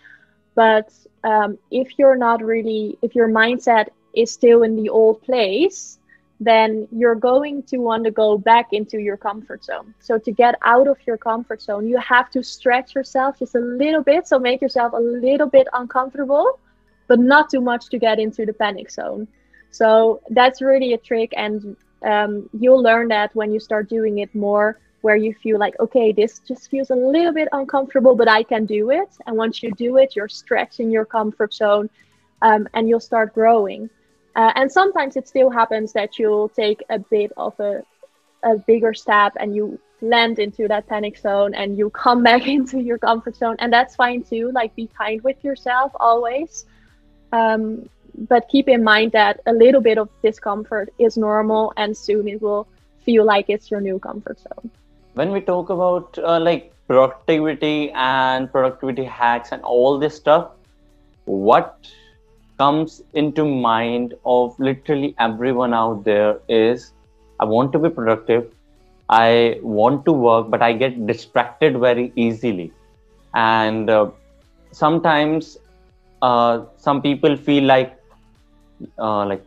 But 0.56 0.92
um, 1.24 1.58
if 1.72 1.98
you're 1.98 2.18
not 2.18 2.44
really, 2.44 2.98
if 3.02 3.16
your 3.16 3.30
mindset 3.30 3.88
is 4.16 4.32
still 4.32 4.64
in 4.64 4.76
the 4.76 4.90
old 4.90 5.22
place, 5.22 6.00
then 6.40 6.88
you're 6.92 7.16
going 7.16 7.64
to 7.64 7.78
want 7.78 8.04
to 8.06 8.12
go 8.12 8.38
back 8.38 8.74
into 8.74 9.00
your 9.00 9.18
comfort 9.18 9.64
zone. 9.64 9.94
So 10.00 10.18
to 10.20 10.32
get 10.32 10.56
out 10.64 10.88
of 10.88 10.98
your 11.06 11.18
comfort 11.18 11.62
zone, 11.62 11.88
you 11.88 11.98
have 11.98 12.30
to 12.32 12.44
stretch 12.44 12.96
yourself 12.96 13.40
just 13.40 13.56
a 13.56 13.60
little 13.60 14.04
bit. 14.04 14.28
So 14.28 14.40
make 14.40 14.62
yourself 14.62 14.94
a 14.94 15.00
little 15.00 15.48
bit 15.48 15.68
uncomfortable, 15.74 16.60
but 17.08 17.20
not 17.20 17.50
too 17.50 17.62
much 17.62 17.90
to 17.90 17.98
get 17.98 18.20
into 18.20 18.46
the 18.46 18.54
panic 18.54 18.92
zone. 18.92 19.28
So 19.72 20.22
that's 20.30 20.62
really 20.62 20.94
a 20.94 20.98
trick. 20.98 21.34
And 21.36 21.76
um, 22.04 22.50
you'll 22.58 22.82
learn 22.82 23.08
that 23.10 23.36
when 23.36 23.52
you 23.52 23.60
start 23.60 23.90
doing 23.90 24.20
it 24.20 24.34
more, 24.36 24.80
where 25.02 25.16
you 25.16 25.34
feel 25.34 25.60
like, 25.60 25.80
okay, 25.80 26.12
this 26.12 26.40
just 26.40 26.70
feels 26.70 26.90
a 26.90 26.96
little 26.96 27.34
bit 27.34 27.48
uncomfortable, 27.52 28.16
but 28.16 28.28
I 28.28 28.44
can 28.44 28.66
do 28.66 28.90
it. 28.90 29.10
And 29.26 29.38
once 29.38 29.62
you 29.62 29.72
do 29.72 29.98
it, 29.98 30.16
you're 30.16 30.28
stretching 30.28 30.92
your 30.92 31.06
comfort 31.06 31.54
zone 31.54 31.90
um, 32.42 32.68
and 32.74 32.90
you'll 32.90 33.00
start 33.00 33.34
growing. 33.34 33.90
Uh, 34.36 34.52
and 34.56 34.72
sometimes 34.72 35.16
it 35.16 35.28
still 35.28 35.50
happens 35.50 35.94
that 35.94 36.20
you'll 36.20 36.50
take 36.50 36.84
a 36.90 37.00
bit 37.00 37.32
of 37.38 37.60
a, 37.60 37.84
a 38.44 38.58
bigger 38.58 38.94
step 38.94 39.34
and 39.40 39.56
you 39.56 39.80
land 40.02 40.38
into 40.38 40.68
that 40.68 40.88
panic 40.88 41.18
zone 41.18 41.56
and 41.56 41.78
you 41.78 41.90
come 41.90 42.22
back 42.30 42.48
into 42.48 42.80
your 42.80 42.98
comfort 42.98 43.36
zone. 43.36 43.56
And 43.60 43.72
that's 43.72 43.96
fine 43.96 44.24
too. 44.24 44.52
Like, 44.52 44.76
be 44.76 44.88
kind 44.88 45.22
with 45.24 45.44
yourself 45.44 45.92
always. 46.00 46.66
Um, 47.32 47.90
but 48.30 48.48
keep 48.50 48.68
in 48.68 48.84
mind 48.84 49.12
that 49.12 49.42
a 49.46 49.54
little 49.54 49.82
bit 49.82 49.98
of 49.98 50.10
discomfort 50.24 50.94
is 50.98 51.18
normal 51.18 51.74
and 51.78 51.96
soon 51.96 52.28
it 52.28 52.42
will 52.42 52.68
feel 53.04 53.24
like 53.26 53.46
it's 53.50 53.70
your 53.70 53.82
new 53.82 54.00
comfort 54.00 54.40
zone. 54.40 54.72
When 55.14 55.32
we 55.32 55.42
talk 55.42 55.70
about 55.70 56.18
uh, 56.18 56.40
like 56.40 56.74
productivity 56.88 57.92
and 57.92 58.52
productivity 58.52 59.04
hacks 59.04 59.52
and 59.52 59.62
all 59.64 60.00
this 60.00 60.16
stuff, 60.16 60.52
what 61.26 61.88
comes 62.58 63.04
into 63.14 63.46
mind 63.46 64.16
of 64.26 64.60
literally 64.60 65.16
everyone 65.20 65.74
out 65.74 66.04
there 66.04 66.40
is 66.48 66.92
I 67.40 67.46
want 67.46 67.72
to 67.74 67.80
be 67.80 67.90
productive. 67.90 68.52
I 69.10 69.60
want 69.62 70.06
to 70.06 70.12
work, 70.12 70.50
but 70.50 70.62
I 70.62 70.74
get 70.74 71.06
distracted 71.06 71.78
very 71.78 72.12
easily. 72.16 72.74
And 73.34 73.90
uh, 73.90 74.10
sometimes 74.72 75.58
uh, 76.22 76.66
some 76.78 77.02
people 77.02 77.36
feel 77.38 77.64
like 77.64 77.98
uh, 79.00 79.26
like 79.26 79.44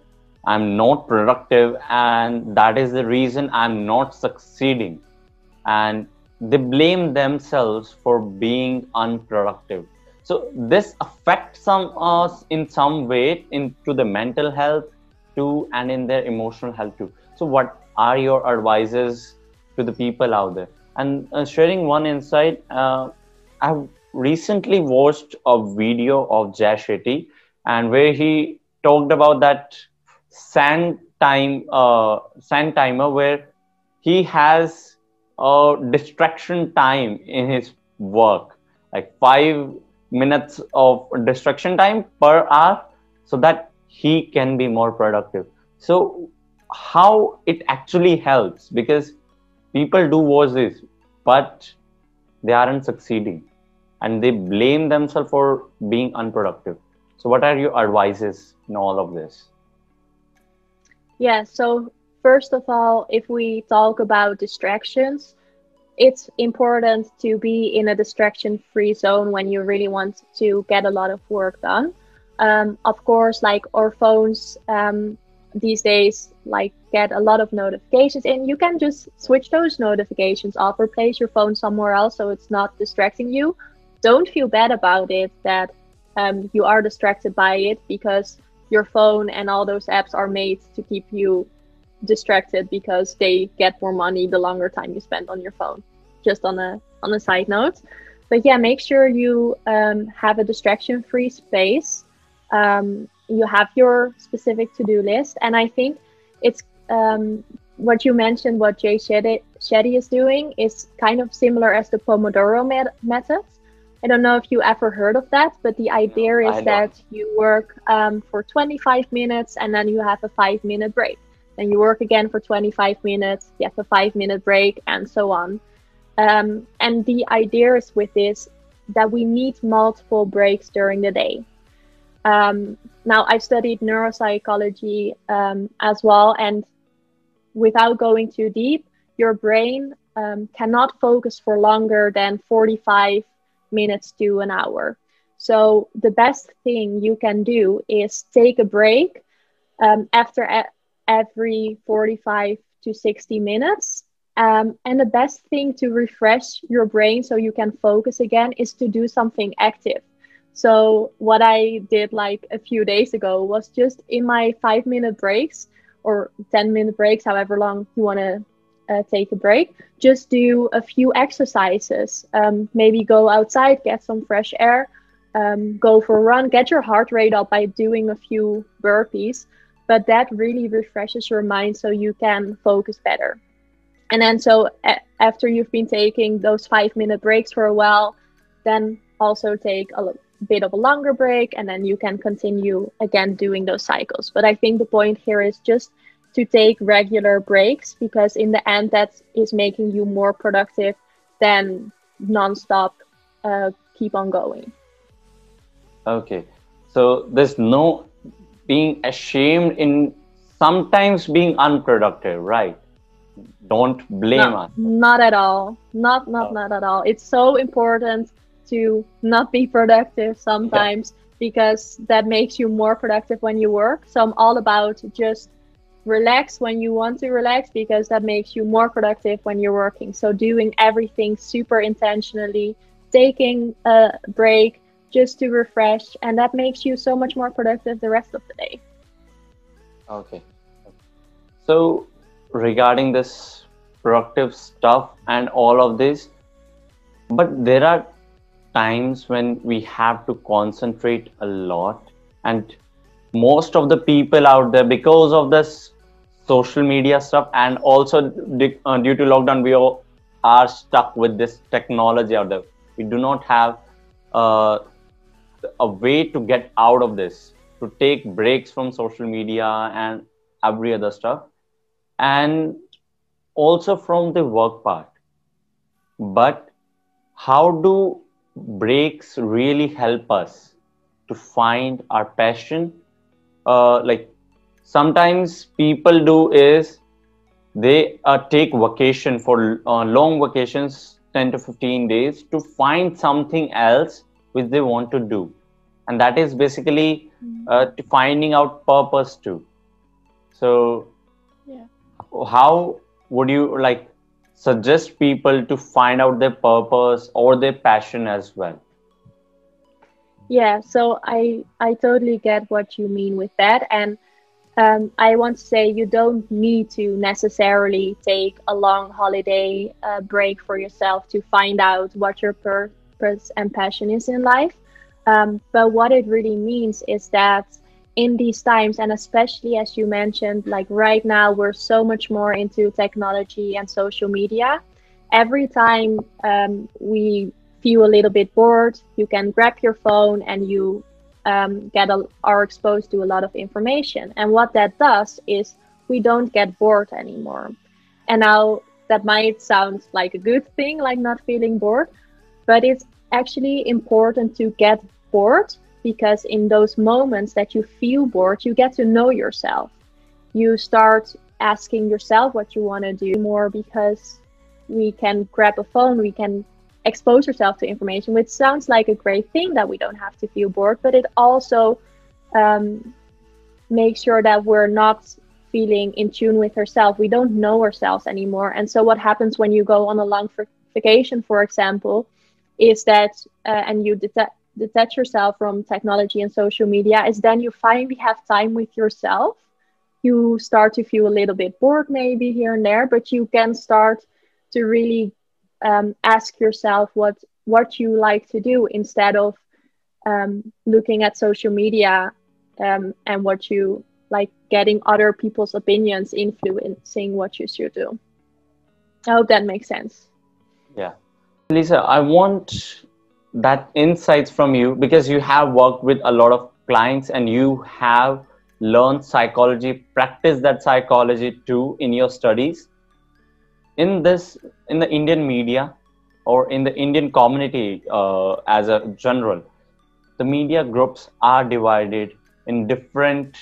I'm 0.47 0.77
not 0.77 1.07
productive, 1.09 1.77
and 1.89 2.57
that 2.57 2.79
is 2.79 2.93
the 2.93 3.07
reason 3.07 3.51
I'm 3.53 3.87
not 3.87 4.15
succeeding. 4.15 5.01
And 5.67 6.07
they 6.41 6.57
blame 6.57 7.13
themselves 7.15 7.95
for 8.03 8.21
being 8.21 8.87
unproductive. 8.95 9.85
So 10.23 10.51
this 10.55 10.95
affects 11.01 11.63
some 11.65 11.93
us 11.99 12.45
in 12.51 12.69
some 12.69 13.07
way 13.09 13.47
into 13.51 13.93
the 13.95 14.05
mental 14.05 14.51
health 14.51 14.85
too 15.37 15.69
and 15.73 15.91
in 15.91 16.07
their 16.07 16.25
emotional 16.25 16.73
health 16.73 16.97
too. 16.99 17.13
So 17.35 17.47
what 17.47 17.77
are 17.97 18.17
your 18.17 18.47
advices 18.51 19.37
to 19.79 19.85
the 19.85 19.93
people 19.93 20.35
out 20.35 20.55
there? 20.55 20.69
And 20.97 21.29
uh, 21.33 21.45
sharing 21.45 21.87
one 21.87 22.07
insight 22.07 22.59
uh, 22.71 23.09
i've 23.63 23.89
recently 24.13 24.81
watched 24.81 25.35
a 25.47 25.57
video 25.81 26.27
of 26.39 26.57
jay 26.57 26.75
shetty 26.85 27.17
and 27.67 27.91
where 27.91 28.13
he 28.13 28.61
talked 28.83 29.13
about 29.13 29.41
that 29.41 29.77
sand 30.31 30.99
time 31.21 31.65
uh, 31.73 32.19
sand 32.41 32.75
timer 32.75 33.09
where 33.11 33.49
he 34.01 34.23
has 34.23 34.97
a 35.39 35.77
distraction 35.91 36.73
time 36.75 37.19
in 37.27 37.51
his 37.51 37.73
work 37.99 38.59
like 38.93 39.17
five 39.19 39.73
minutes 40.11 40.61
of 40.75 41.09
distraction 41.25 41.77
time 41.77 42.05
per 42.21 42.47
hour 42.51 42.85
so 43.25 43.37
that 43.37 43.71
he 43.87 44.23
can 44.27 44.57
be 44.57 44.67
more 44.69 44.93
productive. 44.93 45.47
So 45.79 46.29
how 46.73 47.41
it 47.47 47.63
actually 47.69 48.17
helps 48.17 48.69
because 48.69 49.13
people 49.73 50.09
do 50.09 50.19
watch 50.19 50.53
this 50.53 50.81
but 51.25 51.73
they 52.43 52.53
aren't 52.53 52.85
succeeding 52.85 53.45
and 54.03 54.23
they 54.23 54.31
blame 54.31 54.89
themselves 54.89 55.31
for 55.31 55.67
being 55.89 56.15
unproductive 56.15 56.77
so 57.17 57.29
what 57.29 57.45
are 57.45 57.57
your 57.57 57.77
advices 57.79 58.55
in 58.69 58.77
all 58.77 58.99
of 58.99 59.15
this 59.15 59.49
yeah 61.19 61.45
so 61.45 61.93
first 62.23 62.53
of 62.53 62.63
all 62.69 63.07
if 63.11 63.29
we 63.29 63.63
talk 63.63 64.01
about 64.01 64.39
distractions 64.39 65.35
it's 66.01 66.31
important 66.39 67.07
to 67.21 67.37
be 67.37 67.67
in 67.67 67.89
a 67.89 67.95
distraction 67.95 68.59
free 68.73 68.95
zone 68.95 69.31
when 69.31 69.49
you 69.49 69.61
really 69.61 69.87
want 69.87 70.23
to 70.39 70.65
get 70.67 70.87
a 70.87 70.91
lot 70.91 71.11
of 71.11 71.21
work 71.29 71.61
done. 71.61 71.93
Um, 72.39 72.79
of 72.87 73.05
course, 73.05 73.43
like 73.43 73.67
our 73.75 73.91
phones 73.91 74.57
um, 74.67 75.19
these 75.55 75.83
days, 75.83 76.33
like 76.47 76.73
get 76.91 77.13
a 77.13 77.21
lot 77.21 77.41
of 77.41 77.53
notifications, 77.53 78.25
and 78.25 78.49
you 78.49 78.57
can 78.57 78.79
just 78.79 79.11
switch 79.19 79.51
those 79.51 79.79
notifications 79.79 80.57
off 80.57 80.77
or 80.79 80.89
place 80.89 81.21
your 81.21 81.29
phone 81.29 81.55
somewhere 81.55 81.93
else 81.93 82.17
so 82.17 82.31
it's 82.31 82.51
not 82.51 82.79
distracting 82.79 83.31
you. 83.31 83.55
Don't 84.03 84.29
feel 84.29 84.49
bad 84.49 84.71
about 84.71 85.11
it 85.11 85.31
that 85.43 85.71
um, 86.17 86.51
you 86.53 86.65
are 86.65 86.83
distracted 86.83 87.35
by 87.35 87.57
it 87.57 87.81
because 87.89 88.39
your 88.71 88.85
phone 88.85 89.29
and 89.31 89.51
all 89.51 89.67
those 89.67 89.87
apps 89.87 90.15
are 90.15 90.29
made 90.29 90.61
to 90.75 90.83
keep 90.83 91.05
you 91.11 91.47
distracted 92.05 92.71
because 92.71 93.15
they 93.17 93.51
get 93.59 93.81
more 93.83 93.93
money 93.93 94.27
the 94.27 94.39
longer 94.39 94.69
time 94.69 94.93
you 94.93 95.01
spend 95.01 95.29
on 95.29 95.41
your 95.41 95.53
phone 95.53 95.83
just 96.25 96.45
on 96.45 96.59
a 96.59 96.81
on 97.03 97.13
a 97.13 97.21
side 97.21 97.49
note. 97.49 97.81
But 98.29 98.45
yeah, 98.45 98.57
make 98.57 98.81
sure 98.81 99.09
you 99.09 99.57
um, 99.67 100.07
have 100.09 100.39
a 100.39 100.45
distraction-free 100.45 101.31
space. 101.31 102.05
Um, 102.53 103.09
you 103.29 103.47
have 103.47 103.69
your 103.75 104.15
specific 104.19 104.73
to-do 104.75 105.03
list, 105.03 105.37
and 105.41 105.57
I 105.57 105.69
think 105.69 105.99
it's 106.43 106.63
um, 106.91 107.43
what 107.77 108.05
you 108.05 108.15
mentioned. 108.15 108.61
What 108.61 108.79
Jay 108.79 108.97
Shetty, 108.97 109.43
Shetty 109.61 109.97
is 109.99 110.09
doing 110.09 110.55
is 110.59 110.89
kind 111.01 111.21
of 111.21 111.35
similar 111.35 111.75
as 111.75 111.91
the 111.91 111.99
Pomodoro 111.99 112.67
met- 112.67 112.95
method. 113.03 113.43
I 114.03 114.07
don't 114.07 114.23
know 114.23 114.37
if 114.37 114.45
you 114.51 114.63
ever 114.63 114.91
heard 114.91 115.17
of 115.17 115.29
that, 115.31 115.57
but 115.63 115.77
the 115.77 115.91
idea 115.91 116.39
is 116.39 116.65
that 116.65 117.03
you 117.11 117.35
work 117.37 117.79
um, 117.87 118.23
for 118.31 118.43
25 118.43 119.13
minutes 119.13 119.59
and 119.59 119.75
then 119.75 119.89
you 119.89 120.01
have 120.01 120.25
a 120.25 120.29
five 120.31 120.65
minute 120.65 120.95
break. 120.95 121.19
Then 121.57 121.71
you 121.71 121.79
work 121.79 122.01
again 122.01 122.31
for 122.31 122.41
25 122.41 122.97
minutes, 123.05 123.53
you 123.59 123.67
have 123.67 123.79
a 123.79 123.85
five 123.85 124.15
minute 124.15 124.43
break, 124.43 124.81
and 124.87 125.09
so 125.09 125.31
on. 125.31 125.61
Um, 126.17 126.67
and 126.81 127.05
the 127.05 127.27
idea 127.31 127.75
is 127.75 127.95
with 127.95 128.13
this 128.15 128.49
that 128.91 129.11
we 129.11 129.25
need 129.25 129.63
multiple 129.63 130.25
breaks 130.25 130.71
during 130.71 131.03
the 131.03 131.13
day. 131.13 131.45
Um, 132.25 132.79
now, 133.05 133.25
I've 133.29 133.43
studied 133.43 133.81
neuropsychology 133.81 135.15
um, 135.29 135.71
as 135.81 136.03
well, 136.03 136.35
and 136.39 136.65
without 137.55 137.99
going 137.99 138.31
too 138.31 138.51
deep, 138.51 138.87
your 139.17 139.35
brain 139.35 139.95
um, 140.17 140.49
cannot 140.57 140.99
focus 141.01 141.39
for 141.39 141.59
longer 141.59 142.11
than 142.15 142.39
45 142.49 143.23
minutes 143.73 144.13
to 144.19 144.41
an 144.41 144.51
hour. 144.51 144.97
So, 145.39 145.89
the 145.95 146.11
best 146.11 146.53
thing 146.65 147.01
you 147.03 147.17
can 147.17 147.43
do 147.45 147.81
is 147.89 148.25
take 148.33 148.59
a 148.59 148.65
break 148.65 149.21
um, 149.83 150.09
after 150.13 150.43
a- 150.43 150.71
every 151.09 151.79
45 151.87 152.59
to 152.85 152.95
60 152.95 153.39
minutes 153.41 154.05
um, 154.37 154.79
and 154.85 154.99
the 155.01 155.05
best 155.07 155.43
thing 155.49 155.75
to 155.75 155.89
refresh 155.91 156.63
your 156.69 156.87
brain 156.87 157.23
so 157.23 157.37
you 157.37 157.53
can 157.53 157.73
focus 157.83 158.21
again 158.21 158.53
is 158.59 158.73
to 158.75 158.89
do 158.89 159.07
something 159.09 159.55
active. 159.59 160.03
So, 160.53 161.13
what 161.19 161.43
I 161.43 161.81
did 161.91 162.13
like 162.13 162.47
a 162.51 162.59
few 162.59 162.85
days 162.85 163.15
ago 163.15 163.43
was 163.45 163.69
just 163.69 164.03
in 164.09 164.25
my 164.27 164.53
five 164.63 164.87
minute 164.87 165.19
breaks 165.19 165.69
or 166.03 166.31
10 166.51 166.73
minute 166.73 166.97
breaks, 166.97 167.25
however 167.25 167.59
long 167.59 167.87
you 167.95 168.03
want 168.03 168.19
to 168.19 168.45
uh, 168.91 169.03
take 169.11 169.33
a 169.33 169.37
break, 169.37 169.75
just 169.99 170.31
do 170.31 170.69
a 170.73 170.83
few 170.83 171.13
exercises. 171.15 172.27
Um, 172.35 172.69
maybe 172.75 173.05
go 173.05 173.29
outside, 173.29 173.83
get 173.85 174.03
some 174.03 174.25
fresh 174.27 174.55
air, 174.61 174.89
um, 175.35 175.79
go 175.79 176.01
for 176.01 176.19
a 176.19 176.23
run, 176.23 176.49
get 176.49 176.71
your 176.71 176.83
heart 176.83 177.13
rate 177.13 177.35
up 177.35 177.51
by 177.51 177.67
doing 177.67 178.11
a 178.11 178.17
few 178.17 178.65
burpees. 178.83 179.47
But 179.87 180.07
that 180.07 180.29
really 180.33 180.69
refreshes 180.69 181.31
your 181.31 181.43
mind 181.43 181.77
so 181.77 181.91
you 181.91 182.15
can 182.15 182.57
focus 182.65 182.99
better 183.05 183.41
and 184.11 184.21
then 184.21 184.39
so 184.39 184.69
a- 184.85 185.01
after 185.21 185.49
you've 185.49 185.71
been 185.71 185.87
taking 185.87 186.39
those 186.39 186.67
five 186.67 186.95
minute 186.97 187.21
breaks 187.21 187.53
for 187.53 187.67
a 187.67 187.75
while 187.75 188.17
then 188.65 188.99
also 189.21 189.57
take 189.57 189.91
a 189.97 190.05
bit 190.49 190.63
of 190.63 190.73
a 190.73 190.77
longer 190.77 191.13
break 191.13 191.55
and 191.57 191.69
then 191.69 191.85
you 191.85 191.97
can 191.97 192.19
continue 192.19 192.91
again 193.01 193.35
doing 193.35 193.65
those 193.65 193.83
cycles 193.83 194.31
but 194.35 194.45
i 194.45 194.55
think 194.55 194.79
the 194.79 194.85
point 194.85 195.19
here 195.19 195.41
is 195.41 195.59
just 195.61 195.91
to 196.35 196.45
take 196.45 196.77
regular 196.81 197.41
breaks 197.41 197.95
because 197.95 198.37
in 198.37 198.53
the 198.53 198.69
end 198.69 198.91
that 198.91 199.21
is 199.35 199.53
making 199.53 199.91
you 199.91 200.05
more 200.05 200.33
productive 200.33 200.95
than 201.41 201.91
nonstop 202.25 202.93
uh, 203.45 203.71
keep 203.95 204.15
on 204.15 204.31
going. 204.31 204.73
Okay. 206.07 206.45
So 206.89 207.29
there's 207.33 207.59
no 207.59 208.07
being 208.67 209.01
ashamed 209.05 209.79
in 209.79 210.15
sometimes 210.59 211.27
being 211.27 211.57
unproductive 211.59 212.41
right? 212.43 212.77
Don't 213.69 214.03
blame 214.21 214.51
no, 214.51 214.57
us. 214.57 214.71
not 214.77 215.21
at 215.21 215.33
all. 215.33 215.77
Not 215.93 216.29
not 216.29 216.51
oh. 216.51 216.53
not 216.53 216.73
at 216.73 216.83
all. 216.83 217.03
It's 217.03 217.23
so 217.23 217.57
important 217.57 218.31
to 218.69 219.05
not 219.23 219.53
be 219.53 219.67
productive 219.67 220.39
sometimes 220.39 221.13
yeah. 221.13 221.23
because 221.39 222.01
that 222.09 222.27
makes 222.27 222.59
you 222.59 222.69
more 222.69 222.95
productive 222.97 223.41
when 223.43 223.59
you 223.59 223.71
work. 223.71 224.03
So 224.07 224.21
i'm 224.23 224.35
all 224.37 224.59
about 224.59 225.03
just 225.15 225.49
relax 226.11 226.61
when 226.61 226.81
you 226.81 226.93
want 226.93 227.19
to 227.21 227.31
relax 227.31 227.71
because 227.71 228.09
that 228.09 228.23
makes 228.23 228.55
you 228.57 228.65
more 228.65 228.89
productive 228.91 229.41
when 229.45 229.61
you're 229.61 229.79
working. 229.87 230.13
So 230.13 230.33
doing 230.33 230.75
everything 230.79 231.37
super 231.37 231.81
intentionally 231.81 232.77
taking 233.13 233.75
a 233.85 234.11
break 234.29 234.81
just 235.11 235.39
to 235.41 235.51
refresh 235.51 236.17
and 236.23 236.39
that 236.39 236.55
makes 236.55 236.85
you 236.85 236.97
so 236.97 237.17
much 237.17 237.35
more 237.37 237.51
productive 237.51 238.01
the 238.01 238.11
rest 238.11 238.35
of 238.35 238.43
the 238.49 238.55
day. 238.55 238.81
Okay. 240.09 240.43
So 241.67 242.07
regarding 242.53 243.13
this 243.13 243.65
productive 244.03 244.55
stuff 244.55 245.11
and 245.29 245.49
all 245.51 245.81
of 245.81 245.99
this 245.99 246.29
but 247.29 247.65
there 247.65 247.85
are 247.85 248.07
times 248.75 249.29
when 249.29 249.61
we 249.63 249.81
have 249.81 250.27
to 250.27 250.35
concentrate 250.47 251.31
a 251.41 251.47
lot 251.47 252.11
and 252.45 252.75
most 253.33 253.77
of 253.77 253.89
the 253.89 253.97
people 253.97 254.47
out 254.47 254.73
there 254.73 254.85
because 254.85 255.33
of 255.33 255.51
this 255.51 255.91
social 256.47 256.83
media 256.83 257.21
stuff 257.21 257.49
and 257.55 257.79
also 257.79 258.19
uh, 258.87 258.99
due 258.99 259.15
to 259.15 259.25
lockdown 259.25 259.63
we 259.63 259.75
are 260.45 260.69
stuck 260.69 261.17
with 261.17 261.37
this 261.39 261.61
technology 261.71 262.37
out 262.37 262.49
there. 262.49 262.63
We 262.97 263.05
do 263.05 263.19
not 263.19 263.45
have 263.45 263.79
uh, 264.33 264.79
a 265.79 265.87
way 265.87 266.25
to 266.31 266.41
get 266.41 266.73
out 266.79 267.03
of 267.03 267.17
this 267.17 267.55
to 267.81 267.93
take 267.99 268.25
breaks 268.35 268.71
from 268.71 268.93
social 268.93 269.27
media 269.27 269.67
and 269.95 270.23
every 270.65 270.93
other 270.95 271.11
stuff. 271.11 271.43
And 272.19 272.77
also 273.55 273.97
from 273.97 274.33
the 274.33 274.45
work 274.45 274.83
part. 274.85 275.09
But 276.19 276.71
how 277.35 277.71
do 277.83 278.21
breaks 278.57 279.39
really 279.39 279.89
help 279.89 280.31
us 280.31 280.75
to 281.29 281.35
find 281.35 282.03
our 282.11 282.25
passion? 282.25 282.93
Uh, 283.67 284.03
like 284.03 284.35
sometimes 284.97 285.67
people 285.77 286.25
do 286.25 286.53
is 286.53 286.99
they 287.75 288.19
uh, 288.25 288.39
take 288.55 288.73
vacation 288.75 289.39
for 289.39 289.81
uh, 289.87 290.05
long 290.05 290.41
vacations 290.41 291.21
10 291.35 291.53
to 291.53 291.59
15 291.59 292.09
days 292.09 292.43
to 292.51 292.61
find 292.61 293.17
something 293.17 293.73
else 293.73 294.25
which 294.53 294.69
they 294.71 294.81
want 294.81 295.11
to 295.13 295.21
do. 295.21 295.53
And 296.09 296.21
that 296.21 296.39
is 296.39 296.55
basically 296.55 297.31
uh, 297.69 297.87
finding 298.11 298.53
out 298.53 298.85
purpose 298.85 299.37
too. 299.37 299.65
So 300.53 301.07
yeah. 301.67 301.85
how 302.49 303.01
would 303.29 303.49
you 303.49 303.81
like 303.81 304.09
suggest 304.55 305.19
people 305.19 305.65
to 305.65 305.77
find 305.77 306.21
out 306.21 306.41
their 306.41 306.51
purpose 306.51 307.31
or 307.35 307.57
their 307.57 307.73
passion 307.73 308.27
as 308.27 308.57
well? 308.57 308.81
Yeah 310.49 310.81
so 310.81 311.21
i 311.25 311.63
i 311.79 311.95
totally 311.95 312.39
get 312.39 312.69
what 312.71 312.99
you 312.99 313.07
mean 313.09 313.37
with 313.37 313.53
that. 313.57 313.87
And 313.91 314.19
um, 314.81 315.11
i 315.19 315.37
want 315.37 315.57
to 315.59 315.65
say 315.73 315.83
you 316.01 316.07
don't 316.07 316.49
need 316.51 316.91
to 316.91 317.05
necessarily 317.31 318.17
take 318.33 318.57
a 318.69 318.75
long 318.75 319.11
holiday 319.11 319.93
uh, 320.03 320.21
break 320.21 320.63
for 320.63 320.77
yourself 320.79 321.29
to 321.29 321.41
find 321.57 321.81
out 321.81 322.11
what 322.15 322.43
your 322.43 322.55
purpose 322.55 323.51
and 323.57 323.73
passion 323.73 324.11
is 324.11 324.29
in 324.29 324.43
life. 324.43 324.75
Um, 325.27 325.61
but 325.73 325.93
what 325.93 326.11
it 326.13 326.27
really 326.27 326.57
means 326.57 327.03
is 327.07 327.29
that 327.29 327.67
in 328.17 328.37
these 328.37 328.63
times 328.63 328.99
and 328.99 329.13
especially 329.13 329.77
as 329.77 329.97
you 329.97 330.07
mentioned 330.07 330.67
like 330.67 330.87
right 330.89 331.25
now 331.25 331.53
we're 331.53 331.73
so 331.73 332.05
much 332.05 332.31
more 332.31 332.53
into 332.53 332.91
technology 332.93 333.77
and 333.77 333.89
social 333.89 334.29
media. 334.29 334.81
Every 335.33 335.67
time 335.69 336.21
um, 336.43 336.89
we 337.01 337.53
feel 337.83 338.05
a 338.05 338.11
little 338.17 338.31
bit 338.31 338.55
bored 338.55 339.01
you 339.17 339.27
can 339.27 339.51
grab 339.51 339.75
your 339.83 339.95
phone 339.95 340.43
and 340.43 340.69
you 340.69 341.05
um, 341.47 341.89
get 341.89 342.11
a, 342.11 342.23
are 342.45 342.63
exposed 342.63 343.11
to 343.11 343.23
a 343.23 343.27
lot 343.33 343.45
of 343.45 343.55
information 343.55 344.33
and 344.37 344.51
what 344.51 344.73
that 344.73 344.99
does 344.99 345.41
is 345.47 345.75
we 346.09 346.21
don't 346.21 346.53
get 346.53 346.79
bored 346.79 347.11
anymore 347.13 347.71
and 348.29 348.41
now 348.41 348.81
that 349.09 349.25
might 349.25 349.61
sound 349.61 350.03
like 350.13 350.35
a 350.35 350.39
good 350.39 350.65
thing 350.77 350.99
like 350.99 351.19
not 351.19 351.41
feeling 351.47 351.79
bored 351.79 352.09
but 352.67 352.85
it's 352.85 353.05
actually 353.33 353.89
important 353.89 354.57
to 354.57 354.71
get 354.79 355.03
bored 355.31 355.75
because 356.03 356.45
in 356.45 356.69
those 356.69 356.97
moments 356.97 357.53
that 357.55 357.75
you 357.75 357.83
feel 357.83 358.27
bored, 358.27 358.65
you 358.65 358.75
get 358.75 358.93
to 358.95 359.05
know 359.05 359.31
yourself. 359.31 359.91
You 360.53 360.77
start 360.77 361.35
asking 361.61 362.09
yourself 362.09 362.55
what 362.55 362.75
you 362.75 362.83
want 362.83 363.05
to 363.05 363.13
do 363.13 363.39
more 363.41 363.69
because 363.69 364.39
we 364.89 365.13
can 365.13 365.49
grab 365.53 365.79
a 365.79 365.85
phone, 365.85 366.19
we 366.19 366.33
can 366.33 366.65
expose 367.05 367.47
yourself 367.47 367.79
to 367.79 367.87
information, 367.87 368.35
which 368.35 368.49
sounds 368.49 368.89
like 368.89 369.09
a 369.09 369.15
great 369.15 369.51
thing 369.53 369.75
that 369.75 369.89
we 369.89 369.97
don't 369.99 370.17
have 370.17 370.37
to 370.39 370.49
feel 370.49 370.69
bored, 370.69 370.99
but 371.03 371.15
it 371.15 371.27
also 371.37 371.99
um, 372.55 373.15
makes 373.91 374.23
sure 374.23 374.43
that 374.43 374.65
we're 374.65 374.87
not 374.87 375.25
feeling 375.73 376.13
in 376.15 376.31
tune 376.31 376.57
with 376.59 376.77
ourselves. 376.77 377.19
We 377.19 377.29
don't 377.29 377.53
know 377.53 377.83
ourselves 377.83 378.27
anymore. 378.27 378.71
And 378.71 378.91
so, 378.91 379.03
what 379.03 379.19
happens 379.19 379.59
when 379.59 379.73
you 379.73 379.85
go 379.85 380.09
on 380.09 380.19
a 380.19 380.25
long 380.25 380.49
vacation, 380.95 381.43
for 381.43 381.63
example, 381.63 382.27
is 382.79 383.05
that, 383.05 383.31
uh, 383.67 383.83
and 383.87 384.07
you 384.07 384.17
detach 384.79 385.17
yourself 385.17 385.57
from 385.59 385.83
technology 385.85 386.41
and 386.43 386.53
social 386.53 386.87
media 386.87 387.25
is 387.27 387.41
then 387.41 387.61
you 387.61 387.71
finally 387.71 388.15
have 388.17 388.45
time 388.47 388.75
with 388.75 388.97
yourself 388.97 389.57
you 390.23 390.59
start 390.59 390.95
to 390.95 391.05
feel 391.05 391.27
a 391.27 391.37
little 391.39 391.55
bit 391.55 391.79
bored 391.81 392.07
maybe 392.09 392.53
here 392.53 392.75
and 392.75 392.85
there 392.85 393.07
but 393.07 393.33
you 393.33 393.47
can 393.47 393.75
start 393.75 394.25
to 394.73 394.85
really 394.85 395.33
um, 395.85 396.15
ask 396.25 396.59
yourself 396.61 397.11
what 397.15 397.37
what 397.65 397.99
you 397.99 398.17
like 398.17 398.49
to 398.49 398.61
do 398.61 398.87
instead 398.91 399.37
of 399.37 399.55
um, 400.27 400.73
looking 400.87 401.23
at 401.23 401.37
social 401.37 401.73
media 401.73 402.33
um, 402.79 403.15
and 403.27 403.45
what 403.45 403.71
you 403.71 404.05
like 404.31 404.51
getting 404.71 405.01
other 405.07 405.33
people's 405.33 405.75
opinions 405.75 406.33
influencing 406.35 407.35
what 407.35 407.59
you 407.59 407.67
should 407.67 407.93
do. 407.93 408.19
I 409.27 409.33
hope 409.33 409.49
that 409.49 409.65
makes 409.65 409.89
sense. 409.89 410.29
Yeah. 410.97 411.13
Lisa 411.71 411.99
i 411.99 412.19
want 412.19 413.05
that 413.55 413.91
insights 413.95 414.51
from 414.51 414.75
you 414.75 414.95
because 414.95 415.29
you 415.29 415.41
have 415.41 415.73
worked 415.73 416.05
with 416.05 416.21
a 416.25 416.33
lot 416.33 416.53
of 416.53 416.71
clients 416.87 417.31
and 417.31 417.49
you 417.49 417.77
have 417.83 418.45
learned 418.81 419.25
psychology 419.25 419.93
practice 420.15 420.61
that 420.61 420.83
psychology 420.83 421.61
too 421.67 421.97
in 422.01 422.13
your 422.13 422.29
studies 422.29 422.89
in 424.05 424.23
this 424.27 424.45
in 424.89 424.99
the 425.03 425.09
indian 425.19 425.47
media 425.47 425.83
or 426.45 426.59
in 426.77 426.85
the 426.89 426.95
indian 427.07 427.31
community 427.39 428.03
uh, 428.21 428.53
as 428.79 428.89
a 428.89 428.99
general 429.27 429.61
the 430.39 430.45
media 430.45 430.83
groups 430.85 431.29
are 431.43 431.65
divided 431.65 432.31
in 432.67 432.87
different 432.87 433.57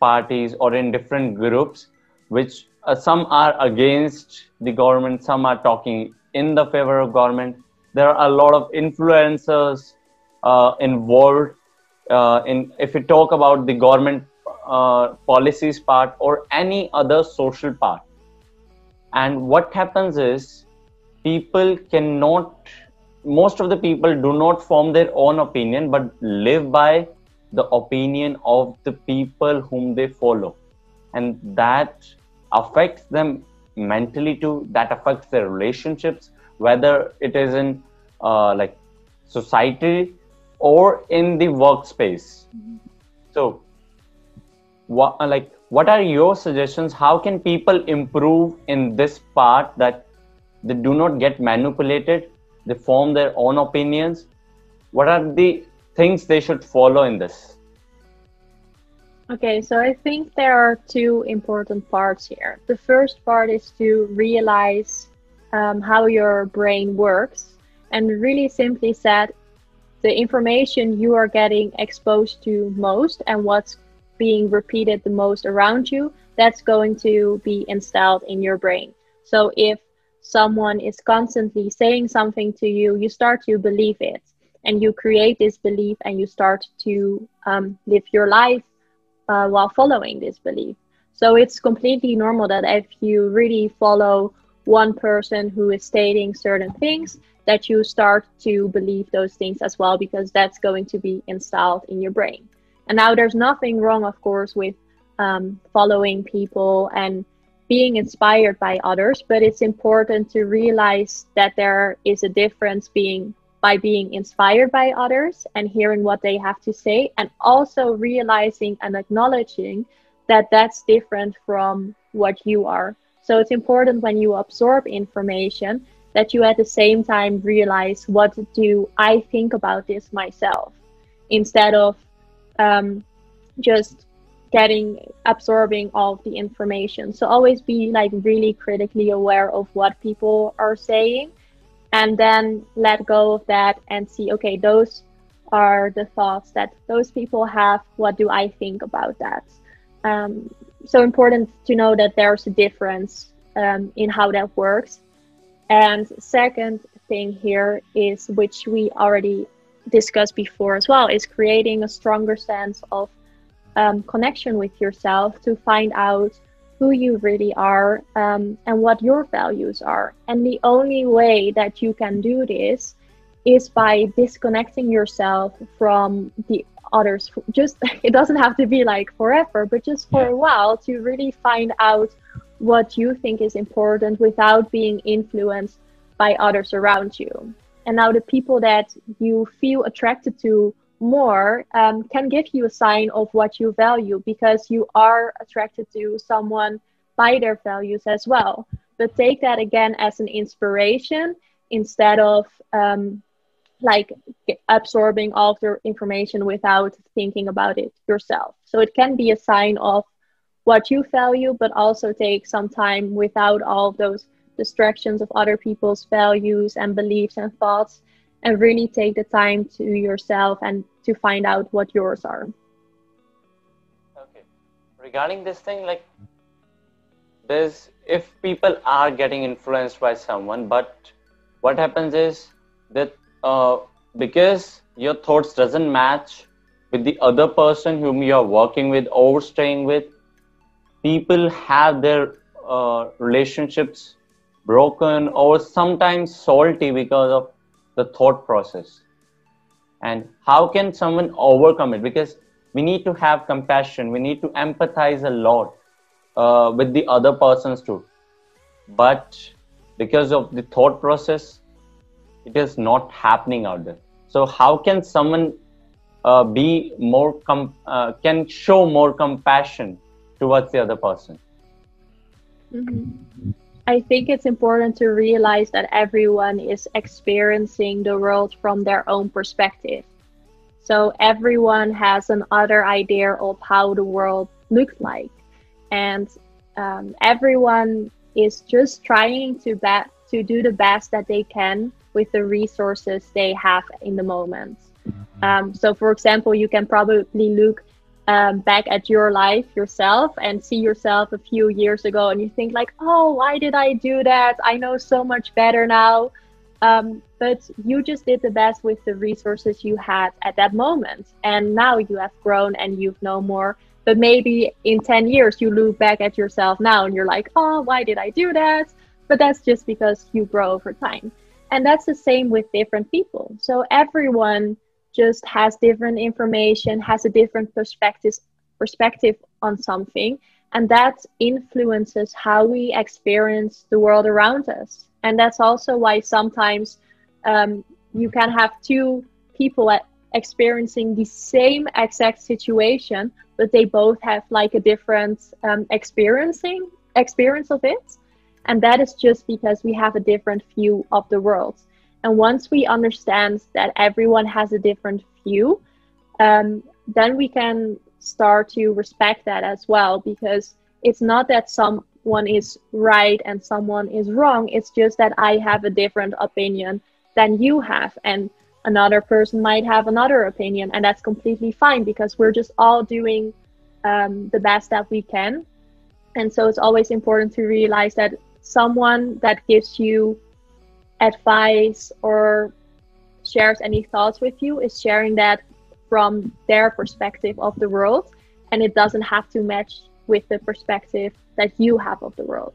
parties 0.00 0.54
or 0.60 0.74
in 0.74 0.90
different 0.90 1.34
groups 1.36 1.88
which 2.28 2.66
uh, 2.84 2.94
some 2.94 3.26
are 3.40 3.54
against 3.68 4.44
the 4.60 4.72
government 4.72 5.22
some 5.22 5.46
are 5.46 5.60
talking 5.62 6.14
in 6.34 6.54
the 6.54 6.64
favor 6.66 7.00
of 7.00 7.12
government. 7.12 7.56
There 7.94 8.08
are 8.08 8.26
a 8.26 8.30
lot 8.30 8.54
of 8.54 8.70
influencers 8.72 9.94
uh, 10.44 10.72
involved 10.80 11.50
uh, 12.10 12.42
in 12.46 12.72
if 12.78 12.94
we 12.94 13.02
talk 13.02 13.32
about 13.32 13.66
the 13.66 13.74
government 13.74 14.24
uh, 14.66 15.14
policies 15.26 15.80
part 15.80 16.14
or 16.20 16.44
any 16.52 16.90
other 16.92 17.22
social 17.24 17.74
part 17.74 18.02
and 19.12 19.42
what 19.42 19.72
happens 19.74 20.18
is 20.18 20.64
people 21.24 21.76
cannot 21.90 22.68
most 23.24 23.60
of 23.60 23.68
the 23.68 23.76
people 23.76 24.14
do 24.14 24.32
not 24.32 24.62
form 24.62 24.92
their 24.92 25.10
own 25.14 25.38
opinion 25.38 25.90
but 25.90 26.10
live 26.20 26.70
by 26.70 27.06
the 27.52 27.64
opinion 27.64 28.36
of 28.44 28.76
the 28.84 28.92
people 28.92 29.60
whom 29.60 29.94
they 29.94 30.06
follow. 30.06 30.54
And 31.12 31.38
that 31.56 32.06
affects 32.52 33.02
them 33.10 33.44
mentally 33.76 34.36
too. 34.36 34.66
That 34.70 34.92
affects 34.92 35.26
their 35.26 35.48
relationships 35.48 36.30
whether 36.58 37.14
it 37.20 37.34
is 37.34 37.54
in 37.54 37.82
uh, 38.20 38.54
like 38.54 38.76
society 39.26 40.14
or 40.58 41.04
in 41.08 41.38
the 41.38 41.46
workspace. 41.46 42.44
Mm-hmm. 42.56 42.76
so 43.32 43.62
what 44.86 45.16
like 45.28 45.50
what 45.70 45.88
are 45.88 46.02
your 46.02 46.34
suggestions 46.36 46.92
how 46.92 47.16
can 47.18 47.40
people 47.40 47.82
improve 47.96 48.54
in 48.68 48.94
this 48.96 49.20
part 49.34 49.72
that 49.76 50.06
they 50.62 50.74
do 50.74 50.94
not 50.94 51.18
get 51.18 51.40
manipulated 51.40 52.30
they 52.66 52.74
form 52.74 53.14
their 53.14 53.32
own 53.36 53.58
opinions 53.58 54.26
what 54.90 55.08
are 55.08 55.32
the 55.32 55.64
things 55.94 56.26
they 56.26 56.40
should 56.40 56.64
follow 56.64 57.04
in 57.04 57.18
this? 57.18 57.56
Okay, 59.28 59.60
so 59.62 59.78
I 59.78 59.94
think 59.94 60.34
there 60.34 60.58
are 60.58 60.76
two 60.88 61.24
important 61.28 61.88
parts 61.90 62.26
here. 62.26 62.58
The 62.66 62.76
first 62.76 63.24
part 63.24 63.48
is 63.48 63.72
to 63.78 64.08
realize 64.10 65.08
um, 65.52 65.80
how 65.80 66.06
your 66.06 66.46
brain 66.46 66.96
works, 66.96 67.54
and 67.92 68.20
really 68.20 68.48
simply 68.48 68.92
said, 68.92 69.32
the 70.02 70.12
information 70.12 70.98
you 70.98 71.14
are 71.14 71.28
getting 71.28 71.70
exposed 71.78 72.42
to 72.44 72.72
most 72.76 73.22
and 73.26 73.44
what's 73.44 73.76
being 74.20 74.44
repeated 74.50 74.98
the 75.02 75.16
most 75.24 75.42
around 75.46 75.90
you, 75.94 76.12
that's 76.36 76.62
going 76.62 76.94
to 77.06 77.40
be 77.50 77.64
installed 77.68 78.22
in 78.32 78.38
your 78.46 78.58
brain. 78.64 78.92
So 79.24 79.50
if 79.56 79.78
someone 80.20 80.78
is 80.90 80.98
constantly 81.14 81.70
saying 81.70 82.08
something 82.08 82.52
to 82.60 82.68
you, 82.68 82.96
you 83.02 83.08
start 83.08 83.38
to 83.48 83.58
believe 83.58 83.96
it 84.00 84.22
and 84.66 84.82
you 84.82 84.92
create 84.92 85.36
this 85.38 85.56
belief 85.68 85.96
and 86.04 86.20
you 86.20 86.26
start 86.26 86.60
to 86.84 86.92
um, 87.46 87.78
live 87.86 88.06
your 88.12 88.28
life 88.28 88.62
uh, 89.28 89.46
while 89.48 89.70
following 89.80 90.20
this 90.20 90.38
belief. 90.38 90.76
So 91.20 91.36
it's 91.36 91.60
completely 91.60 92.14
normal 92.24 92.48
that 92.48 92.64
if 92.64 92.86
you 93.00 93.28
really 93.28 93.66
follow 93.78 94.32
one 94.64 94.92
person 94.94 95.42
who 95.48 95.70
is 95.70 95.82
stating 95.84 96.34
certain 96.34 96.72
things, 96.84 97.18
that 97.46 97.68
you 97.68 97.82
start 97.82 98.24
to 98.46 98.68
believe 98.68 99.06
those 99.10 99.34
things 99.34 99.58
as 99.62 99.78
well, 99.78 99.96
because 99.98 100.30
that's 100.30 100.58
going 100.58 100.86
to 100.92 100.98
be 100.98 101.22
installed 101.26 101.82
in 101.88 102.00
your 102.04 102.12
brain. 102.12 102.42
And 102.90 102.96
now 102.96 103.14
there's 103.14 103.36
nothing 103.36 103.80
wrong, 103.80 104.04
of 104.04 104.20
course, 104.20 104.56
with 104.56 104.74
um, 105.20 105.60
following 105.72 106.24
people 106.24 106.90
and 106.92 107.24
being 107.68 107.94
inspired 107.94 108.58
by 108.58 108.80
others, 108.82 109.22
but 109.28 109.44
it's 109.44 109.62
important 109.62 110.28
to 110.32 110.42
realize 110.42 111.26
that 111.36 111.52
there 111.54 111.98
is 112.04 112.24
a 112.24 112.28
difference 112.28 112.88
being 112.88 113.32
by 113.60 113.76
being 113.76 114.12
inspired 114.12 114.72
by 114.72 114.90
others 114.90 115.46
and 115.54 115.68
hearing 115.68 116.02
what 116.02 116.20
they 116.20 116.36
have 116.36 116.60
to 116.62 116.72
say, 116.72 117.12
and 117.16 117.30
also 117.40 117.92
realizing 117.92 118.76
and 118.82 118.96
acknowledging 118.96 119.86
that 120.26 120.48
that's 120.50 120.82
different 120.82 121.36
from 121.46 121.94
what 122.10 122.44
you 122.44 122.66
are. 122.66 122.96
So 123.22 123.38
it's 123.38 123.52
important 123.52 124.02
when 124.02 124.16
you 124.16 124.34
absorb 124.34 124.88
information 124.88 125.86
that 126.14 126.34
you 126.34 126.42
at 126.42 126.56
the 126.56 126.64
same 126.64 127.04
time 127.04 127.40
realize 127.42 128.08
what 128.08 128.36
do 128.52 128.90
I 128.98 129.20
think 129.30 129.52
about 129.52 129.86
this 129.86 130.12
myself 130.12 130.72
instead 131.28 131.74
of 131.74 131.94
um, 132.60 133.02
just 133.60 134.06
getting 134.52 134.98
absorbing 135.26 135.90
all 135.94 136.16
the 136.16 136.36
information. 136.36 137.12
So 137.12 137.26
always 137.26 137.60
be 137.62 137.90
like 137.90 138.10
really 138.12 138.52
critically 138.52 139.10
aware 139.10 139.50
of 139.50 139.68
what 139.74 140.00
people 140.00 140.54
are 140.58 140.76
saying 140.76 141.30
and 141.92 142.18
then 142.18 142.64
let 142.76 143.06
go 143.06 143.32
of 143.32 143.46
that 143.46 143.80
and 143.88 144.08
see 144.08 144.32
okay 144.32 144.56
those 144.56 145.02
are 145.52 145.90
the 145.96 146.04
thoughts 146.16 146.50
that 146.52 146.72
those 146.86 147.10
people 147.10 147.44
have. 147.44 147.80
What 147.96 148.16
do 148.16 148.30
i 148.30 148.48
think 148.48 148.82
about 148.82 149.18
that? 149.18 149.44
Um, 150.04 150.50
so 150.86 151.02
important 151.02 151.50
to 151.66 151.74
know 151.74 151.96
that 151.96 152.14
there's 152.16 152.46
a 152.46 152.50
difference 152.50 153.32
um, 153.56 153.92
in 153.96 154.08
how 154.10 154.30
that 154.32 154.56
works. 154.56 155.00
And 155.68 156.08
second 156.18 156.80
thing 157.08 157.32
here 157.32 157.82
is 157.94 158.28
which 158.28 158.66
we 158.66 158.90
already 158.90 159.46
discussed 159.88 160.34
before 160.34 160.76
as 160.76 160.88
well 160.88 161.06
is 161.08 161.26
creating 161.26 161.82
a 161.82 161.88
stronger 161.88 162.36
sense 162.36 162.82
of 162.92 163.08
um, 163.76 164.02
connection 164.02 164.56
with 164.56 164.78
yourself 164.80 165.40
to 165.42 165.56
find 165.56 165.92
out 165.94 166.32
who 166.78 166.90
you 166.90 167.18
really 167.18 167.52
are 167.54 168.02
um, 168.16 168.56
and 168.66 168.80
what 168.80 169.02
your 169.02 169.24
values 169.24 169.82
are. 169.82 170.14
And 170.28 170.44
the 170.44 170.58
only 170.64 171.06
way 171.06 171.50
that 171.52 171.82
you 171.82 171.92
can 171.92 172.20
do 172.20 172.46
this 172.46 172.94
is 173.44 173.68
by 173.68 174.06
disconnecting 174.16 174.90
yourself 174.90 175.54
from 175.78 176.32
the 176.48 176.64
others. 176.92 177.30
Just 177.50 177.76
it 178.02 178.12
doesn't 178.12 178.36
have 178.36 178.56
to 178.56 178.66
be 178.66 178.84
like 178.84 179.14
forever, 179.16 179.66
but 179.66 179.84
just 179.84 180.10
for 180.10 180.26
a 180.26 180.36
while 180.36 180.76
to 180.78 180.98
really 181.00 181.30
find 181.30 181.72
out 181.78 182.10
what 182.58 182.96
you 182.96 183.14
think 183.14 183.40
is 183.40 183.54
important 183.56 184.20
without 184.20 184.70
being 184.70 185.00
influenced 185.00 185.78
by 186.18 186.34
others 186.34 186.74
around 186.74 187.18
you. 187.18 187.54
And 187.86 187.96
now 187.96 188.12
the 188.12 188.20
people 188.20 188.60
that 188.60 188.94
you 189.18 189.48
feel 189.60 189.84
attracted 189.84 190.38
to 190.40 190.74
more 191.00 191.64
um, 191.74 192.02
can 192.04 192.28
give 192.28 192.46
you 192.52 192.66
a 192.66 192.70
sign 192.70 193.10
of 193.10 193.28
what 193.32 193.58
you 193.58 193.72
value 193.72 194.22
because 194.26 194.70
you 194.70 194.86
are 194.94 195.32
attracted 195.40 195.90
to 195.92 196.18
someone 196.18 196.80
by 197.16 197.38
their 197.38 197.58
values 197.64 198.02
as 198.06 198.26
well. 198.26 198.66
But 198.98 199.16
take 199.16 199.40
that 199.40 199.58
again 199.58 199.94
as 199.98 200.20
an 200.20 200.28
inspiration 200.28 201.34
instead 201.70 202.18
of 202.18 202.46
um, 202.72 203.22
like 203.80 204.12
absorbing 204.68 205.32
all 205.32 205.56
the 205.60 205.78
information 205.84 206.44
without 206.44 206.94
thinking 207.14 207.48
about 207.48 207.78
it 207.78 207.92
yourself. 208.06 208.54
So 208.64 208.80
it 208.80 208.94
can 208.94 209.16
be 209.16 209.30
a 209.30 209.36
sign 209.36 209.78
of 209.78 210.04
what 210.64 210.90
you 210.90 211.04
value, 211.10 211.56
but 211.58 211.72
also 211.72 212.12
take 212.12 212.46
some 212.46 212.68
time 212.68 213.14
without 213.14 213.62
all 213.62 213.92
those 213.92 214.26
distractions 214.62 215.22
of 215.24 215.32
other 215.42 215.56
people's 215.66 216.02
values 216.18 216.76
and 216.76 216.94
beliefs 217.02 217.36
and 217.42 217.56
thoughts 217.58 218.02
and 218.42 218.60
really 218.60 218.88
take 219.00 219.14
the 219.20 219.24
time 219.24 219.64
to 219.76 219.84
yourself 219.84 220.58
and 220.62 220.84
to 221.06 221.14
find 221.26 221.46
out 221.52 221.72
what 221.76 221.94
yours 221.94 222.24
are. 222.24 222.44
Okay. 224.24 224.44
Regarding 225.08 225.44
this 225.44 225.60
thing 225.68 225.86
like 225.90 226.04
there's 227.48 227.78
if 228.16 228.28
people 228.42 228.76
are 228.84 229.10
getting 229.22 229.44
influenced 229.44 229.98
by 230.00 230.14
someone 230.14 230.68
but 230.68 231.10
what 231.66 231.78
happens 231.84 232.14
is 232.14 232.46
that 232.98 233.16
uh, 233.42 233.76
because 234.24 234.82
your 234.96 235.14
thoughts 235.14 235.54
doesn't 235.54 235.90
match 235.92 236.46
with 236.92 237.04
the 237.04 237.18
other 237.30 237.48
person 237.48 238.00
whom 238.04 238.22
you 238.22 238.34
are 238.34 238.48
working 238.60 238.88
with 238.94 239.08
or 239.22 239.40
staying 239.40 239.84
with 239.84 240.04
people 241.02 241.48
have 241.50 242.00
their 242.02 242.34
uh, 242.68 243.08
relationships 243.18 244.14
broken 244.64 245.28
or 245.28 245.58
sometimes 245.58 246.34
salty 246.34 246.90
because 246.90 247.30
of 247.30 247.50
the 247.96 248.04
thought 248.16 248.46
process. 248.46 249.02
And 250.02 250.28
how 250.46 250.68
can 250.68 250.92
someone 250.92 251.34
overcome 251.36 251.94
it? 251.94 252.02
Because 252.02 252.36
we 252.74 252.82
need 252.82 253.04
to 253.04 253.12
have 253.14 253.46
compassion. 253.46 254.10
We 254.10 254.18
need 254.20 254.40
to 254.42 254.48
empathize 254.50 255.24
a 255.24 255.30
lot 255.30 255.74
uh, 256.36 256.72
with 256.76 256.92
the 256.92 257.06
other 257.06 257.32
persons 257.32 257.82
too. 257.82 258.04
But 258.88 259.36
because 259.98 260.32
of 260.32 260.54
the 260.54 260.62
thought 260.62 261.00
process 261.00 261.60
it 262.44 262.56
is 262.56 262.78
not 262.78 263.10
happening 263.12 263.64
out 263.66 263.84
there. 263.84 263.98
So 264.28 264.46
how 264.46 264.76
can 264.76 265.02
someone 265.02 265.52
uh, 266.24 266.44
be 266.44 266.92
more 266.98 267.40
com- 267.46 267.74
uh, 267.86 268.12
can 268.22 268.46
show 268.48 268.86
more 268.86 269.12
compassion 269.12 269.98
towards 270.40 270.72
the 270.72 270.78
other 270.80 270.96
person? 270.96 271.38
Mm-hmm. 272.74 273.50
I 273.90 273.98
think 273.98 274.28
it's 274.28 274.46
important 274.46 274.96
to 274.98 275.06
realize 275.08 275.70
that 275.72 275.88
everyone 275.90 276.60
is 276.60 276.86
experiencing 276.94 278.04
the 278.04 278.16
world 278.16 278.54
from 278.62 278.84
their 278.84 279.02
own 279.10 279.28
perspective. 279.28 280.04
So 280.84 281.12
everyone 281.18 281.92
has 281.94 282.30
an 282.30 282.44
other 282.52 282.86
idea 282.86 283.32
of 283.32 283.58
how 283.60 283.94
the 283.94 284.04
world 284.04 284.46
looks 284.70 284.94
like, 285.00 285.32
and 285.90 286.28
um, 286.76 287.16
everyone 287.20 288.12
is 288.36 288.60
just 288.60 289.02
trying 289.02 289.58
to 289.64 289.74
bet 289.74 290.08
to 290.30 290.44
do 290.44 290.62
the 290.62 290.76
best 290.86 291.10
that 291.10 291.26
they 291.26 291.42
can 291.42 291.90
with 292.14 292.30
the 292.30 292.44
resources 292.44 293.20
they 293.34 293.52
have 293.54 293.82
in 294.02 294.14
the 294.14 294.22
moment. 294.22 294.78
Mm-hmm. 295.08 295.44
Um, 295.44 295.74
so, 295.74 295.94
for 295.94 296.12
example, 296.12 296.54
you 296.54 296.68
can 296.68 296.86
probably 296.86 297.48
look 297.60 297.82
um, 298.28 298.60
back 298.60 298.84
at 298.88 299.08
your 299.08 299.32
life 299.32 299.66
yourself 299.74 300.34
and 300.40 300.64
see 300.64 300.76
yourself 300.76 301.32
a 301.32 301.38
few 301.38 301.68
years 301.68 302.04
ago 302.04 302.28
and 302.28 302.40
you 302.40 302.48
think 302.48 302.72
like 302.72 302.92
oh 303.00 303.32
why 303.34 303.58
did 303.58 303.74
i 303.74 303.92
do 303.94 304.22
that? 304.22 304.56
I 304.64 304.76
know 304.76 304.96
so 304.96 305.24
much 305.24 305.54
better 305.54 305.86
now. 305.86 306.32
Um, 306.82 307.22
but 307.38 307.68
you 307.84 308.02
just 308.02 308.24
did 308.24 308.40
the 308.40 308.50
best 308.50 308.82
with 308.82 309.04
the 309.04 309.14
resources 309.14 309.84
you 309.84 309.96
had 309.96 310.30
at 310.42 310.56
that 310.56 310.72
moment 310.72 311.26
and 311.44 311.74
now 311.74 311.98
you 311.98 312.16
have 312.16 312.30
grown 312.42 312.74
and 312.76 313.00
you've 313.02 313.20
known 313.22 313.46
more. 313.46 313.76
But 314.06 314.16
maybe 314.16 314.72
in 314.84 315.00
10 315.00 315.28
years 315.28 315.60
you 315.60 315.70
look 315.70 315.98
back 315.98 316.20
at 316.20 316.38
yourself 316.38 316.80
now 316.80 317.04
and 317.04 317.14
you're 317.14 317.26
like 317.26 317.50
oh 317.56 317.82
why 317.82 318.04
did 318.04 318.18
i 318.18 318.30
do 318.30 318.52
that? 318.52 318.92
But 319.28 319.38
that's 319.38 319.60
just 319.62 319.86
because 319.86 320.26
you 320.32 320.44
grow 320.46 320.72
over 320.72 320.92
time. 320.92 321.32
And 321.70 321.86
that's 321.86 322.04
the 322.04 322.14
same 322.14 322.50
with 322.50 322.70
different 322.72 323.10
people. 323.10 323.54
So 323.60 323.84
everyone 323.90 324.76
just 325.14 325.46
has 325.46 325.76
different 325.76 326.18
information, 326.18 327.00
has 327.00 327.24
a 327.24 327.28
different 327.28 327.74
perspective 327.74 328.34
perspective 328.78 329.36
on 329.60 329.76
something, 329.76 330.38
and 330.72 330.88
that 330.88 331.16
influences 331.38 332.32
how 332.32 332.64
we 332.64 332.94
experience 332.94 333.84
the 333.90 333.98
world 333.98 334.26
around 334.26 334.68
us. 334.68 335.04
And 335.22 335.38
that's 335.38 335.60
also 335.60 335.96
why 335.96 336.20
sometimes 336.20 336.98
um, 337.44 337.84
you 338.14 338.30
can 338.30 338.50
have 338.50 338.70
two 338.82 339.24
people 339.54 339.90
experiencing 340.32 341.14
the 341.14 341.24
same 341.24 341.86
exact 341.96 342.40
situation, 342.40 343.30
but 343.56 343.70
they 343.72 343.84
both 343.84 344.18
have 344.22 344.44
like 344.50 344.74
a 344.74 344.80
different 344.80 345.52
um, 345.62 345.86
experiencing 345.90 346.88
experience 347.16 347.70
of 347.70 347.80
it. 347.84 348.16
And 348.66 348.80
that 348.82 349.00
is 349.00 349.14
just 349.14 349.46
because 349.46 349.82
we 349.82 349.92
have 349.94 350.16
a 350.16 350.20
different 350.20 350.62
view 350.74 351.04
of 351.12 351.28
the 351.28 351.40
world. 351.40 351.76
And 352.22 352.36
once 352.36 352.70
we 352.70 352.86
understand 352.86 353.62
that 353.74 353.92
everyone 353.96 354.46
has 354.46 354.72
a 354.72 354.78
different 354.78 355.22
view, 355.44 355.80
um, 356.38 356.82
then 357.06 357.36
we 357.36 357.48
can 357.48 357.98
start 358.18 358.68
to 358.70 358.90
respect 358.92 359.44
that 359.46 359.64
as 359.64 359.88
well 359.88 360.20
because 360.20 360.74
it's 361.02 361.22
not 361.22 361.48
that 361.48 361.70
someone 361.70 362.46
is 362.46 362.78
right 362.92 363.40
and 363.44 363.62
someone 363.62 364.08
is 364.08 364.30
wrong. 364.30 364.68
It's 364.68 364.90
just 364.90 365.18
that 365.18 365.32
I 365.38 365.56
have 365.58 365.84
a 365.84 365.90
different 365.90 366.34
opinion 366.40 367.00
than 367.34 367.60
you 367.60 367.80
have. 367.80 368.16
And 368.24 368.50
another 368.84 369.20
person 369.20 369.62
might 369.62 369.84
have 369.84 370.06
another 370.06 370.44
opinion. 370.44 370.90
And 370.92 371.04
that's 371.04 371.22
completely 371.22 371.72
fine 371.72 372.04
because 372.04 372.38
we're 372.38 372.52
just 372.52 372.70
all 372.78 373.02
doing 373.02 373.52
um, 374.04 374.48
the 374.50 374.60
best 374.60 374.90
that 374.90 375.10
we 375.10 375.22
can. 375.22 375.64
And 376.36 376.52
so 376.52 376.68
it's 376.68 376.78
always 376.78 377.10
important 377.10 377.52
to 377.54 377.62
realize 377.62 378.14
that 378.14 378.34
someone 378.60 379.38
that 379.38 379.66
gives 379.66 379.98
you 379.98 380.38
advice 381.20 382.12
or 382.22 382.72
shares 383.44 383.80
any 383.80 384.02
thoughts 384.02 384.40
with 384.40 384.62
you 384.62 384.80
is 384.80 385.00
sharing 385.00 385.34
that 385.36 385.62
from 386.08 386.52
their 386.68 386.90
perspective 386.90 387.58
of 387.58 387.78
the 387.78 387.88
world. 387.88 388.30
And 388.72 388.82
it 388.82 388.94
doesn't 388.94 389.22
have 389.22 389.48
to 389.50 389.62
match 389.62 390.00
with 390.26 390.48
the 390.48 390.58
perspective 390.58 391.32
that 391.56 391.72
you 391.78 391.98
have 391.98 392.22
of 392.22 392.34
the 392.36 392.44
world. 392.44 392.74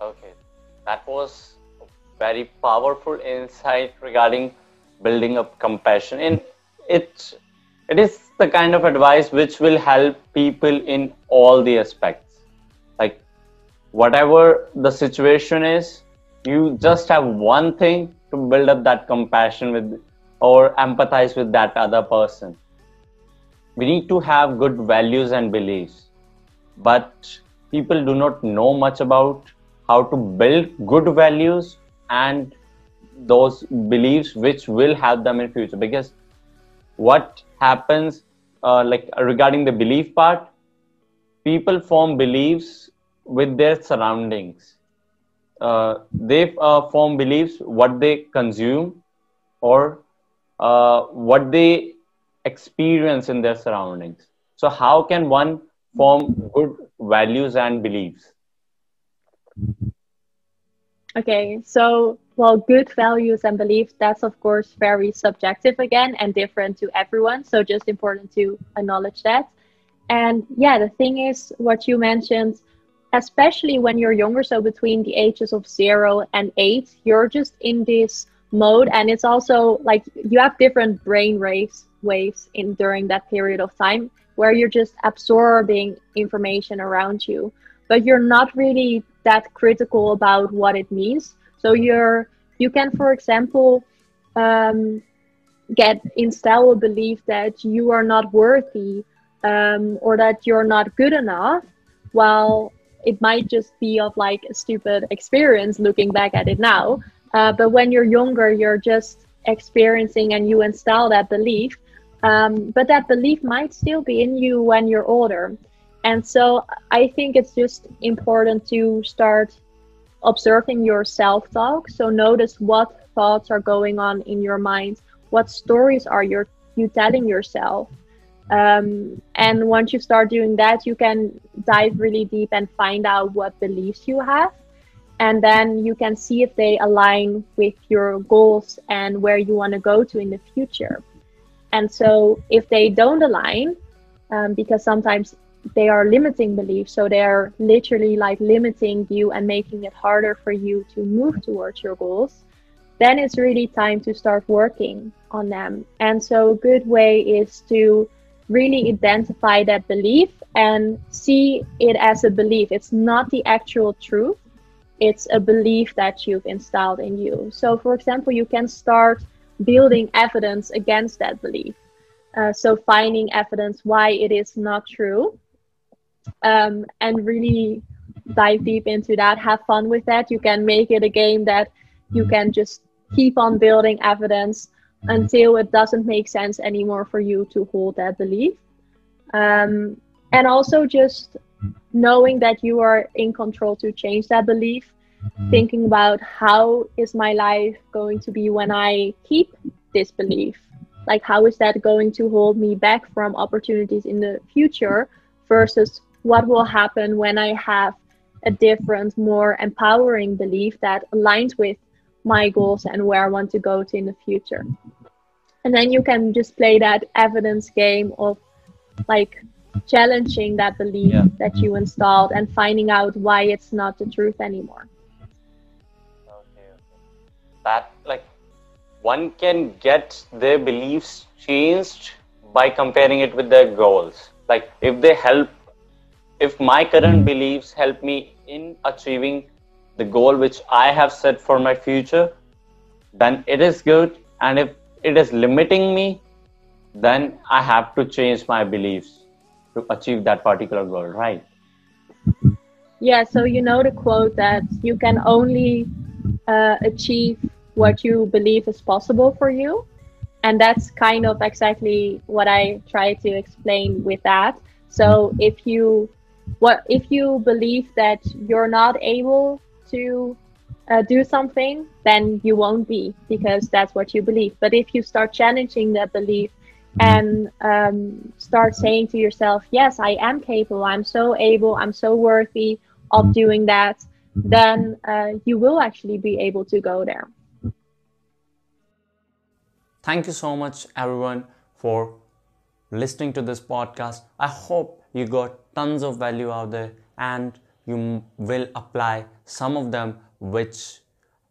Okay. 0.00 0.32
That 0.86 1.06
was 1.06 1.54
very 2.18 2.50
powerful 2.62 3.18
insight 3.20 3.94
regarding 4.00 4.54
building 5.02 5.38
up 5.38 5.58
compassion. 5.58 6.20
And 6.20 6.40
it 6.88 7.34
it 7.88 7.98
is 7.98 8.30
the 8.38 8.48
kind 8.48 8.74
of 8.74 8.84
advice 8.84 9.32
which 9.32 9.60
will 9.60 9.78
help 9.78 10.16
people 10.32 10.80
in 10.86 11.12
all 11.28 11.62
the 11.62 11.78
aspects. 11.78 12.38
Like 12.98 13.20
whatever 13.90 14.68
the 14.74 14.90
situation 14.90 15.64
is 15.64 16.02
you 16.44 16.76
just 16.80 17.08
have 17.08 17.24
one 17.24 17.76
thing 17.76 18.14
to 18.30 18.36
build 18.36 18.68
up 18.68 18.82
that 18.84 19.06
compassion 19.06 19.72
with 19.72 20.00
or 20.40 20.74
empathize 20.76 21.36
with 21.36 21.52
that 21.52 21.76
other 21.76 22.02
person. 22.02 22.56
We 23.76 23.86
need 23.86 24.08
to 24.08 24.20
have 24.20 24.58
good 24.58 24.76
values 24.86 25.32
and 25.32 25.50
beliefs 25.52 26.10
but 26.76 27.38
people 27.70 28.04
do 28.04 28.14
not 28.14 28.42
know 28.42 28.72
much 28.74 29.00
about 29.00 29.52
how 29.88 30.02
to 30.04 30.16
build 30.16 30.68
good 30.86 31.14
values 31.14 31.78
and 32.10 32.54
those 33.32 33.62
beliefs 33.88 34.34
which 34.34 34.68
will 34.68 34.94
help 34.94 35.24
them 35.24 35.40
in 35.40 35.52
future. 35.52 35.76
Because 35.76 36.14
what 36.96 37.42
happens 37.60 38.24
uh, 38.62 38.84
like 38.84 39.08
regarding 39.20 39.64
the 39.64 39.72
belief 39.72 40.14
part 40.14 40.48
people 41.44 41.80
form 41.80 42.16
beliefs 42.16 42.90
with 43.24 43.56
their 43.56 43.80
surroundings 43.82 44.76
uh, 45.62 45.94
they 46.12 46.54
uh, 46.60 46.82
form 46.90 47.16
beliefs 47.16 47.56
what 47.60 48.00
they 48.00 48.26
consume 48.32 49.02
or 49.60 50.00
uh, 50.60 51.02
what 51.30 51.50
they 51.52 51.92
experience 52.44 53.28
in 53.28 53.42
their 53.42 53.56
surroundings. 53.56 54.28
So 54.56 54.68
how 54.68 55.02
can 55.02 55.28
one 55.28 55.60
form 55.96 56.34
good 56.54 56.76
values 57.00 57.56
and 57.56 57.82
beliefs? 57.82 58.32
Okay 61.16 61.60
so 61.64 62.18
well 62.36 62.56
good 62.56 62.90
values 62.94 63.44
and 63.44 63.58
beliefs 63.58 63.94
that's 63.98 64.22
of 64.22 64.38
course 64.40 64.74
very 64.78 65.12
subjective 65.12 65.78
again 65.78 66.14
and 66.18 66.34
different 66.34 66.76
to 66.78 66.90
everyone 66.94 67.44
so 67.44 67.62
just 67.62 67.88
important 67.88 68.32
to 68.32 68.58
acknowledge 68.76 69.22
that. 69.22 69.48
And 70.08 70.46
yeah 70.56 70.78
the 70.78 70.88
thing 70.88 71.18
is 71.18 71.52
what 71.58 71.86
you 71.88 71.98
mentioned 71.98 72.60
especially 73.12 73.78
when 73.78 73.98
you're 73.98 74.12
younger, 74.12 74.42
so 74.42 74.60
between 74.60 75.02
the 75.02 75.14
ages 75.14 75.52
of 75.52 75.66
zero 75.66 76.26
and 76.32 76.52
eight, 76.56 76.96
you're 77.04 77.28
just 77.28 77.54
in 77.60 77.84
this 77.84 78.26
mode, 78.52 78.88
and 78.92 79.10
it's 79.10 79.24
also 79.24 79.78
like 79.82 80.04
you 80.28 80.38
have 80.38 80.56
different 80.58 81.02
brain 81.04 81.38
waves 81.38 81.86
waves 82.02 82.48
in 82.54 82.74
during 82.74 83.06
that 83.06 83.28
period 83.30 83.60
of 83.60 83.76
time 83.76 84.10
where 84.34 84.52
you're 84.52 84.68
just 84.68 84.94
absorbing 85.04 85.96
information 86.16 86.80
around 86.80 87.26
you, 87.28 87.52
but 87.88 88.04
you're 88.04 88.18
not 88.18 88.54
really 88.56 89.02
that 89.24 89.52
critical 89.54 90.12
about 90.12 90.52
what 90.52 90.74
it 90.76 90.90
means. 90.90 91.36
So 91.58 91.74
you're 91.74 92.28
you 92.58 92.70
can, 92.70 92.90
for 92.92 93.12
example, 93.12 93.84
um, 94.36 95.02
get 95.74 96.00
instill 96.16 96.72
a 96.72 96.76
belief 96.76 97.20
that 97.26 97.64
you 97.64 97.90
are 97.90 98.02
not 98.02 98.32
worthy 98.32 99.04
um, 99.44 99.98
or 100.00 100.16
that 100.16 100.46
you're 100.46 100.64
not 100.64 100.94
good 100.96 101.12
enough 101.12 101.64
while 102.12 102.72
it 103.04 103.20
might 103.20 103.48
just 103.48 103.78
be 103.80 104.00
of 104.00 104.16
like 104.16 104.42
a 104.50 104.54
stupid 104.54 105.04
experience 105.10 105.78
looking 105.78 106.10
back 106.10 106.34
at 106.34 106.48
it 106.48 106.58
now. 106.58 107.00
Uh, 107.34 107.52
but 107.52 107.70
when 107.70 107.90
you're 107.92 108.04
younger, 108.04 108.52
you're 108.52 108.78
just 108.78 109.26
experiencing 109.46 110.34
and 110.34 110.48
you 110.48 110.62
install 110.62 111.08
that 111.10 111.28
belief. 111.28 111.76
Um, 112.22 112.70
but 112.70 112.86
that 112.88 113.08
belief 113.08 113.42
might 113.42 113.74
still 113.74 114.02
be 114.02 114.22
in 114.22 114.36
you 114.36 114.62
when 114.62 114.86
you're 114.86 115.04
older. 115.04 115.56
And 116.04 116.24
so 116.26 116.64
I 116.90 117.08
think 117.08 117.36
it's 117.36 117.54
just 117.54 117.86
important 118.00 118.66
to 118.68 119.02
start 119.04 119.54
observing 120.22 120.84
your 120.84 121.04
self 121.04 121.50
talk. 121.50 121.88
So 121.88 122.10
notice 122.10 122.60
what 122.60 123.08
thoughts 123.14 123.50
are 123.50 123.60
going 123.60 123.98
on 123.98 124.22
in 124.22 124.42
your 124.42 124.58
mind, 124.58 125.00
what 125.30 125.50
stories 125.50 126.06
are 126.06 126.22
you 126.22 126.46
you 126.74 126.88
telling 126.88 127.28
yourself, 127.28 127.88
um, 128.52 129.22
and 129.36 129.66
once 129.66 129.94
you 129.94 129.98
start 129.98 130.28
doing 130.28 130.56
that, 130.56 130.84
you 130.84 130.94
can 130.94 131.40
dive 131.64 131.98
really 131.98 132.26
deep 132.26 132.50
and 132.52 132.68
find 132.72 133.06
out 133.06 133.32
what 133.32 133.58
beliefs 133.60 134.06
you 134.06 134.20
have. 134.20 134.52
And 135.20 135.42
then 135.42 135.86
you 135.86 135.94
can 135.94 136.16
see 136.16 136.42
if 136.42 136.54
they 136.54 136.76
align 136.78 137.44
with 137.56 137.74
your 137.88 138.20
goals 138.20 138.78
and 138.90 139.22
where 139.22 139.38
you 139.38 139.54
want 139.54 139.72
to 139.72 139.78
go 139.78 140.04
to 140.04 140.18
in 140.18 140.28
the 140.28 140.40
future. 140.52 141.02
And 141.72 141.90
so 141.90 142.42
if 142.50 142.68
they 142.68 142.90
don't 142.90 143.22
align, 143.22 143.74
um, 144.30 144.52
because 144.52 144.84
sometimes 144.84 145.34
they 145.74 145.88
are 145.88 146.04
limiting 146.04 146.54
beliefs, 146.54 146.92
so 146.92 147.08
they're 147.08 147.54
literally 147.58 148.16
like 148.16 148.38
limiting 148.40 149.06
you 149.08 149.32
and 149.32 149.46
making 149.46 149.84
it 149.84 149.94
harder 149.94 150.34
for 150.34 150.52
you 150.52 150.84
to 150.94 151.00
move 151.02 151.42
towards 151.42 151.82
your 151.82 151.96
goals, 151.96 152.44
then 152.98 153.18
it's 153.18 153.38
really 153.38 153.66
time 153.68 153.98
to 154.00 154.12
start 154.12 154.44
working 154.46 155.10
on 155.30 155.48
them. 155.48 155.86
And 156.00 156.22
so 156.22 156.50
a 156.50 156.54
good 156.54 156.86
way 156.86 157.20
is 157.20 157.62
to 157.70 158.10
really 158.48 158.88
identify 158.88 159.64
that 159.64 159.86
belief 159.88 160.30
and 160.54 160.98
see 161.10 161.62
it 161.80 161.96
as 161.96 162.24
a 162.24 162.30
belief. 162.30 162.68
It's 162.70 162.92
not 162.92 163.30
the 163.30 163.44
actual 163.46 163.94
truth, 163.94 164.38
it's 165.00 165.26
a 165.32 165.40
belief 165.40 165.94
that 165.96 166.26
you've 166.26 166.46
installed 166.46 167.00
in 167.00 167.18
you. 167.18 167.50
So, 167.52 167.76
for 167.78 167.94
example, 167.94 168.32
you 168.32 168.44
can 168.44 168.68
start 168.68 169.22
building 169.64 170.10
evidence 170.14 170.70
against 170.70 171.18
that 171.18 171.40
belief. 171.42 171.74
Uh, 172.36 172.52
so, 172.52 172.76
finding 172.76 173.32
evidence 173.32 173.80
why 173.84 174.10
it 174.10 174.32
is 174.32 174.56
not 174.56 174.86
true 174.86 175.38
um, 176.42 176.84
and 177.00 177.26
really 177.26 177.82
dive 178.34 178.64
deep 178.64 178.86
into 178.86 179.16
that. 179.16 179.38
Have 179.38 179.60
fun 179.66 179.88
with 179.88 180.04
that. 180.06 180.30
You 180.30 180.38
can 180.38 180.64
make 180.64 180.90
it 180.90 181.02
a 181.02 181.08
game 181.08 181.44
that 181.46 181.70
you 182.12 182.26
can 182.26 182.52
just 182.52 182.82
keep 183.14 183.38
on 183.38 183.58
building 183.58 183.98
evidence 184.02 184.68
until 185.04 185.56
it 185.56 185.72
doesn't 185.72 186.06
make 186.06 186.28
sense 186.28 186.60
anymore 186.60 187.04
for 187.04 187.20
you 187.20 187.46
to 187.52 187.64
hold 187.72 187.96
that 187.96 188.18
belief. 188.18 188.54
Um, 189.34 190.00
and 190.32 190.46
also 190.46 190.86
just 190.86 191.36
knowing 191.92 192.38
that 192.40 192.62
you 192.62 192.80
are 192.80 193.08
in 193.14 193.32
control 193.32 193.76
to 193.76 193.92
change 193.92 194.28
that 194.28 194.46
belief, 194.46 194.92
mm-hmm. 195.24 195.50
thinking 195.50 195.84
about 195.86 196.20
how 196.20 196.88
is 196.96 197.14
my 197.14 197.32
life 197.32 197.76
going 197.92 198.20
to 198.20 198.30
be 198.30 198.50
when 198.50 198.70
I 198.70 199.14
keep 199.24 199.54
this 199.92 200.10
belief? 200.10 200.56
Like, 201.06 201.22
how 201.22 201.46
is 201.46 201.56
that 201.58 201.82
going 201.82 202.12
to 202.12 202.28
hold 202.30 202.56
me 202.56 202.74
back 202.74 203.12
from 203.12 203.34
opportunities 203.34 204.06
in 204.06 204.20
the 204.20 204.38
future 204.52 205.08
versus 205.48 206.00
what 206.22 206.46
will 206.46 206.64
happen 206.64 207.16
when 207.16 207.38
I 207.38 207.54
have 207.54 207.94
a 208.44 208.50
different, 208.50 209.16
more 209.18 209.56
empowering 209.60 210.36
belief 210.36 210.78
that 210.80 211.10
aligns 211.12 211.58
with 211.58 211.76
my 212.24 212.48
goals 212.48 212.84
and 212.84 213.06
where 213.06 213.24
I 213.24 213.28
want 213.28 213.50
to 213.52 213.58
go 213.58 213.82
to 213.82 213.96
in 213.96 214.06
the 214.06 214.16
future. 214.24 214.64
And 215.64 215.72
then 215.74 215.92
you 215.92 216.02
can 216.02 216.32
just 216.32 216.56
play 216.56 216.78
that 216.78 217.04
evidence 217.14 217.70
game 217.70 218.12
of 218.18 218.38
like 219.08 219.44
challenging 219.86 220.56
that 220.56 220.76
belief 220.78 221.12
yeah. 221.12 221.24
that 221.38 221.56
you 221.56 221.76
installed 221.76 222.32
and 222.32 222.52
finding 222.52 222.90
out 222.90 223.16
why 223.16 223.42
it's 223.44 223.72
not 223.72 223.98
the 223.98 224.06
truth 224.06 224.40
anymore. 224.40 224.88
Okay, 226.28 226.66
okay. 226.74 227.00
That 227.64 227.92
like 228.04 228.24
one 229.02 229.30
can 229.32 229.74
get 229.78 230.24
their 230.32 230.58
beliefs 230.58 231.26
changed 231.38 232.12
by 232.52 232.70
comparing 232.70 233.20
it 233.20 233.34
with 233.34 233.48
their 233.50 233.74
goals. 233.74 234.30
Like 234.48 234.70
if 234.80 235.00
they 235.00 235.14
help, 235.14 235.48
if 236.40 236.58
my 236.60 236.84
current 236.84 237.18
hmm. 237.18 237.24
beliefs 237.24 237.72
help 237.72 238.02
me 238.02 238.34
in 238.46 238.76
achieving 238.84 239.48
the 239.96 240.04
goal 240.04 240.36
which 240.36 240.60
I 240.70 240.90
have 240.92 241.12
set 241.12 241.40
for 241.40 241.58
my 241.58 241.74
future, 241.74 242.32
then 243.12 243.44
it 243.46 243.60
is 243.60 243.82
good. 243.82 244.18
And 244.40 244.58
if 244.58 244.70
it 245.02 245.16
is 245.16 245.32
limiting 245.32 245.94
me, 245.94 246.20
then 246.94 247.38
I 247.50 247.62
have 247.62 247.94
to 247.94 248.04
change 248.04 248.46
my 248.48 248.64
beliefs 248.64 249.20
to 249.74 249.86
achieve 249.90 250.24
that 250.24 250.42
particular 250.44 250.84
goal, 250.84 251.06
right? 251.06 251.44
Yeah, 253.00 253.24
so 253.24 253.44
you 253.44 253.62
know 253.62 253.82
the 253.82 253.90
quote 253.90 254.36
that 254.36 254.62
you 254.82 254.96
can 254.96 255.20
only 255.24 255.86
uh, 256.46 256.76
achieve 256.82 257.38
what 257.74 258.04
you 258.04 258.26
believe 258.26 258.68
is 258.68 258.80
possible 258.80 259.34
for 259.38 259.50
you. 259.50 259.86
And 260.44 260.60
that's 260.60 260.90
kind 260.90 261.26
of 261.26 261.40
exactly 261.40 262.20
what 262.26 262.48
I 262.48 262.80
try 262.88 263.14
to 263.14 263.28
explain 263.28 264.02
with 264.04 264.22
that. 264.22 264.58
So 264.88 265.34
if 265.38 265.66
you 265.66 266.08
what 266.58 266.84
if 266.88 267.04
you 267.10 267.40
believe 267.44 267.88
that 267.96 268.20
you're 268.48 268.68
not 268.68 268.96
able 269.00 269.60
to 269.92 270.36
uh, 270.90 271.02
do 271.02 271.24
something, 271.24 271.86
then 272.04 272.40
you 272.42 272.56
won't 272.56 272.88
be 272.88 273.14
because 273.28 273.68
that's 273.68 273.94
what 273.94 274.14
you 274.14 274.22
believe. 274.22 274.56
But 274.60 274.74
if 274.74 274.94
you 274.94 275.02
start 275.02 275.32
challenging 275.32 275.92
that 275.94 276.12
belief 276.12 276.50
and 277.00 277.50
um, 277.60 278.32
start 278.38 278.74
saying 278.74 279.08
to 279.08 279.18
yourself, 279.18 279.64
Yes, 279.70 279.98
I 279.98 280.10
am 280.20 280.40
capable, 280.40 280.84
I'm 280.84 281.04
so 281.04 281.36
able, 281.36 281.76
I'm 281.76 281.92
so 281.92 282.14
worthy 282.14 282.78
of 283.10 283.32
doing 283.32 283.66
that, 283.66 284.04
then 284.34 284.98
uh, 285.04 285.32
you 285.44 285.58
will 285.58 285.80
actually 285.80 286.18
be 286.18 286.40
able 286.40 286.64
to 286.66 286.80
go 286.80 287.04
there. 287.04 287.28
Thank 290.02 290.26
you 290.26 290.32
so 290.32 290.56
much, 290.56 290.86
everyone, 290.96 291.44
for 291.76 292.14
listening 292.90 293.32
to 293.34 293.42
this 293.42 293.60
podcast. 293.60 294.22
I 294.38 294.48
hope 294.48 295.00
you 295.12 295.26
got 295.26 295.74
tons 295.74 296.02
of 296.02 296.18
value 296.18 296.50
out 296.50 296.72
there 296.72 296.92
and 297.16 297.58
you 297.86 298.24
will 298.36 298.66
apply 298.74 299.24
some 299.44 299.76
of 299.76 299.90
them 299.90 300.18
which 300.40 301.00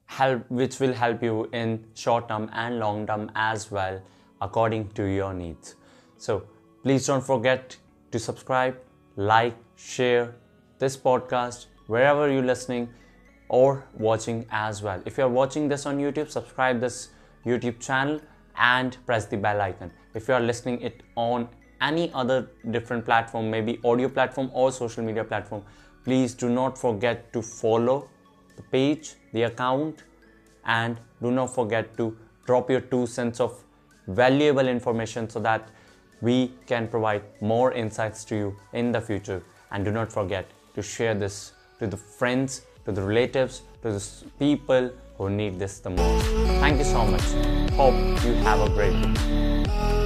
help 0.05 0.49
which 0.49 0.79
will 0.79 0.93
help 0.93 1.23
you 1.23 1.49
in 1.53 1.83
short 1.93 2.27
term 2.29 2.49
and 2.53 2.79
long 2.79 3.05
term 3.07 3.29
as 3.35 3.69
well 3.71 4.01
according 4.41 4.87
to 4.89 5.03
your 5.03 5.33
needs. 5.33 5.75
So 6.17 6.43
please 6.83 7.05
don't 7.05 7.23
forget 7.23 7.77
to 8.11 8.19
subscribe 8.19 8.77
like 9.15 9.55
share 9.75 10.35
this 10.79 10.97
podcast 10.97 11.67
wherever 11.87 12.29
you're 12.31 12.43
listening 12.43 12.89
or 13.49 13.85
watching 13.97 14.45
as 14.51 14.81
well. 14.81 15.01
If 15.05 15.17
you're 15.17 15.29
watching 15.29 15.69
this 15.69 15.85
on 15.85 15.97
youtube 15.99 16.29
subscribe 16.29 16.79
this 16.79 17.09
youtube 17.45 17.79
channel 17.79 18.19
and 18.55 18.97
press 19.05 19.25
the 19.25 19.37
bell 19.37 19.61
icon. 19.61 19.91
If 20.13 20.27
you 20.27 20.33
are 20.33 20.41
listening 20.41 20.81
it 20.81 21.03
on 21.15 21.47
any 21.81 22.11
other 22.13 22.49
different 22.69 23.05
platform 23.05 23.49
maybe 23.49 23.79
audio 23.83 24.09
platform 24.09 24.51
or 24.53 24.71
social 24.71 25.03
media 25.03 25.23
platform 25.23 25.63
please 26.03 26.33
do 26.33 26.49
not 26.49 26.77
forget 26.77 27.31
to 27.33 27.41
follow 27.41 28.09
the 28.55 28.63
page 28.63 29.15
the 29.33 29.43
account 29.43 30.03
and 30.65 30.97
do 31.21 31.31
not 31.31 31.53
forget 31.53 31.95
to 31.97 32.15
drop 32.45 32.69
your 32.69 32.81
two 32.81 33.05
cents 33.07 33.39
of 33.39 33.63
valuable 34.07 34.67
information 34.67 35.29
so 35.29 35.39
that 35.39 35.69
we 36.21 36.51
can 36.65 36.87
provide 36.87 37.23
more 37.39 37.71
insights 37.71 38.23
to 38.25 38.35
you 38.35 38.55
in 38.73 38.91
the 38.91 39.01
future. 39.01 39.43
And 39.71 39.85
do 39.85 39.91
not 39.91 40.11
forget 40.11 40.45
to 40.75 40.81
share 40.81 41.15
this 41.15 41.53
to 41.79 41.87
the 41.87 41.97
friends 41.97 42.61
to 42.85 42.91
the 42.91 43.01
relatives 43.01 43.61
to 43.83 43.91
the 43.91 44.25
people 44.39 44.91
who 45.17 45.29
need 45.29 45.59
this 45.59 45.79
the 45.79 45.89
most. 45.89 46.25
Thank 46.59 46.79
you 46.79 46.85
so 46.85 47.05
much. 47.05 47.23
Hope 47.73 47.95
you 48.25 48.33
have 48.43 48.59
a 48.59 48.69
great 48.69 48.93
day 49.01 50.00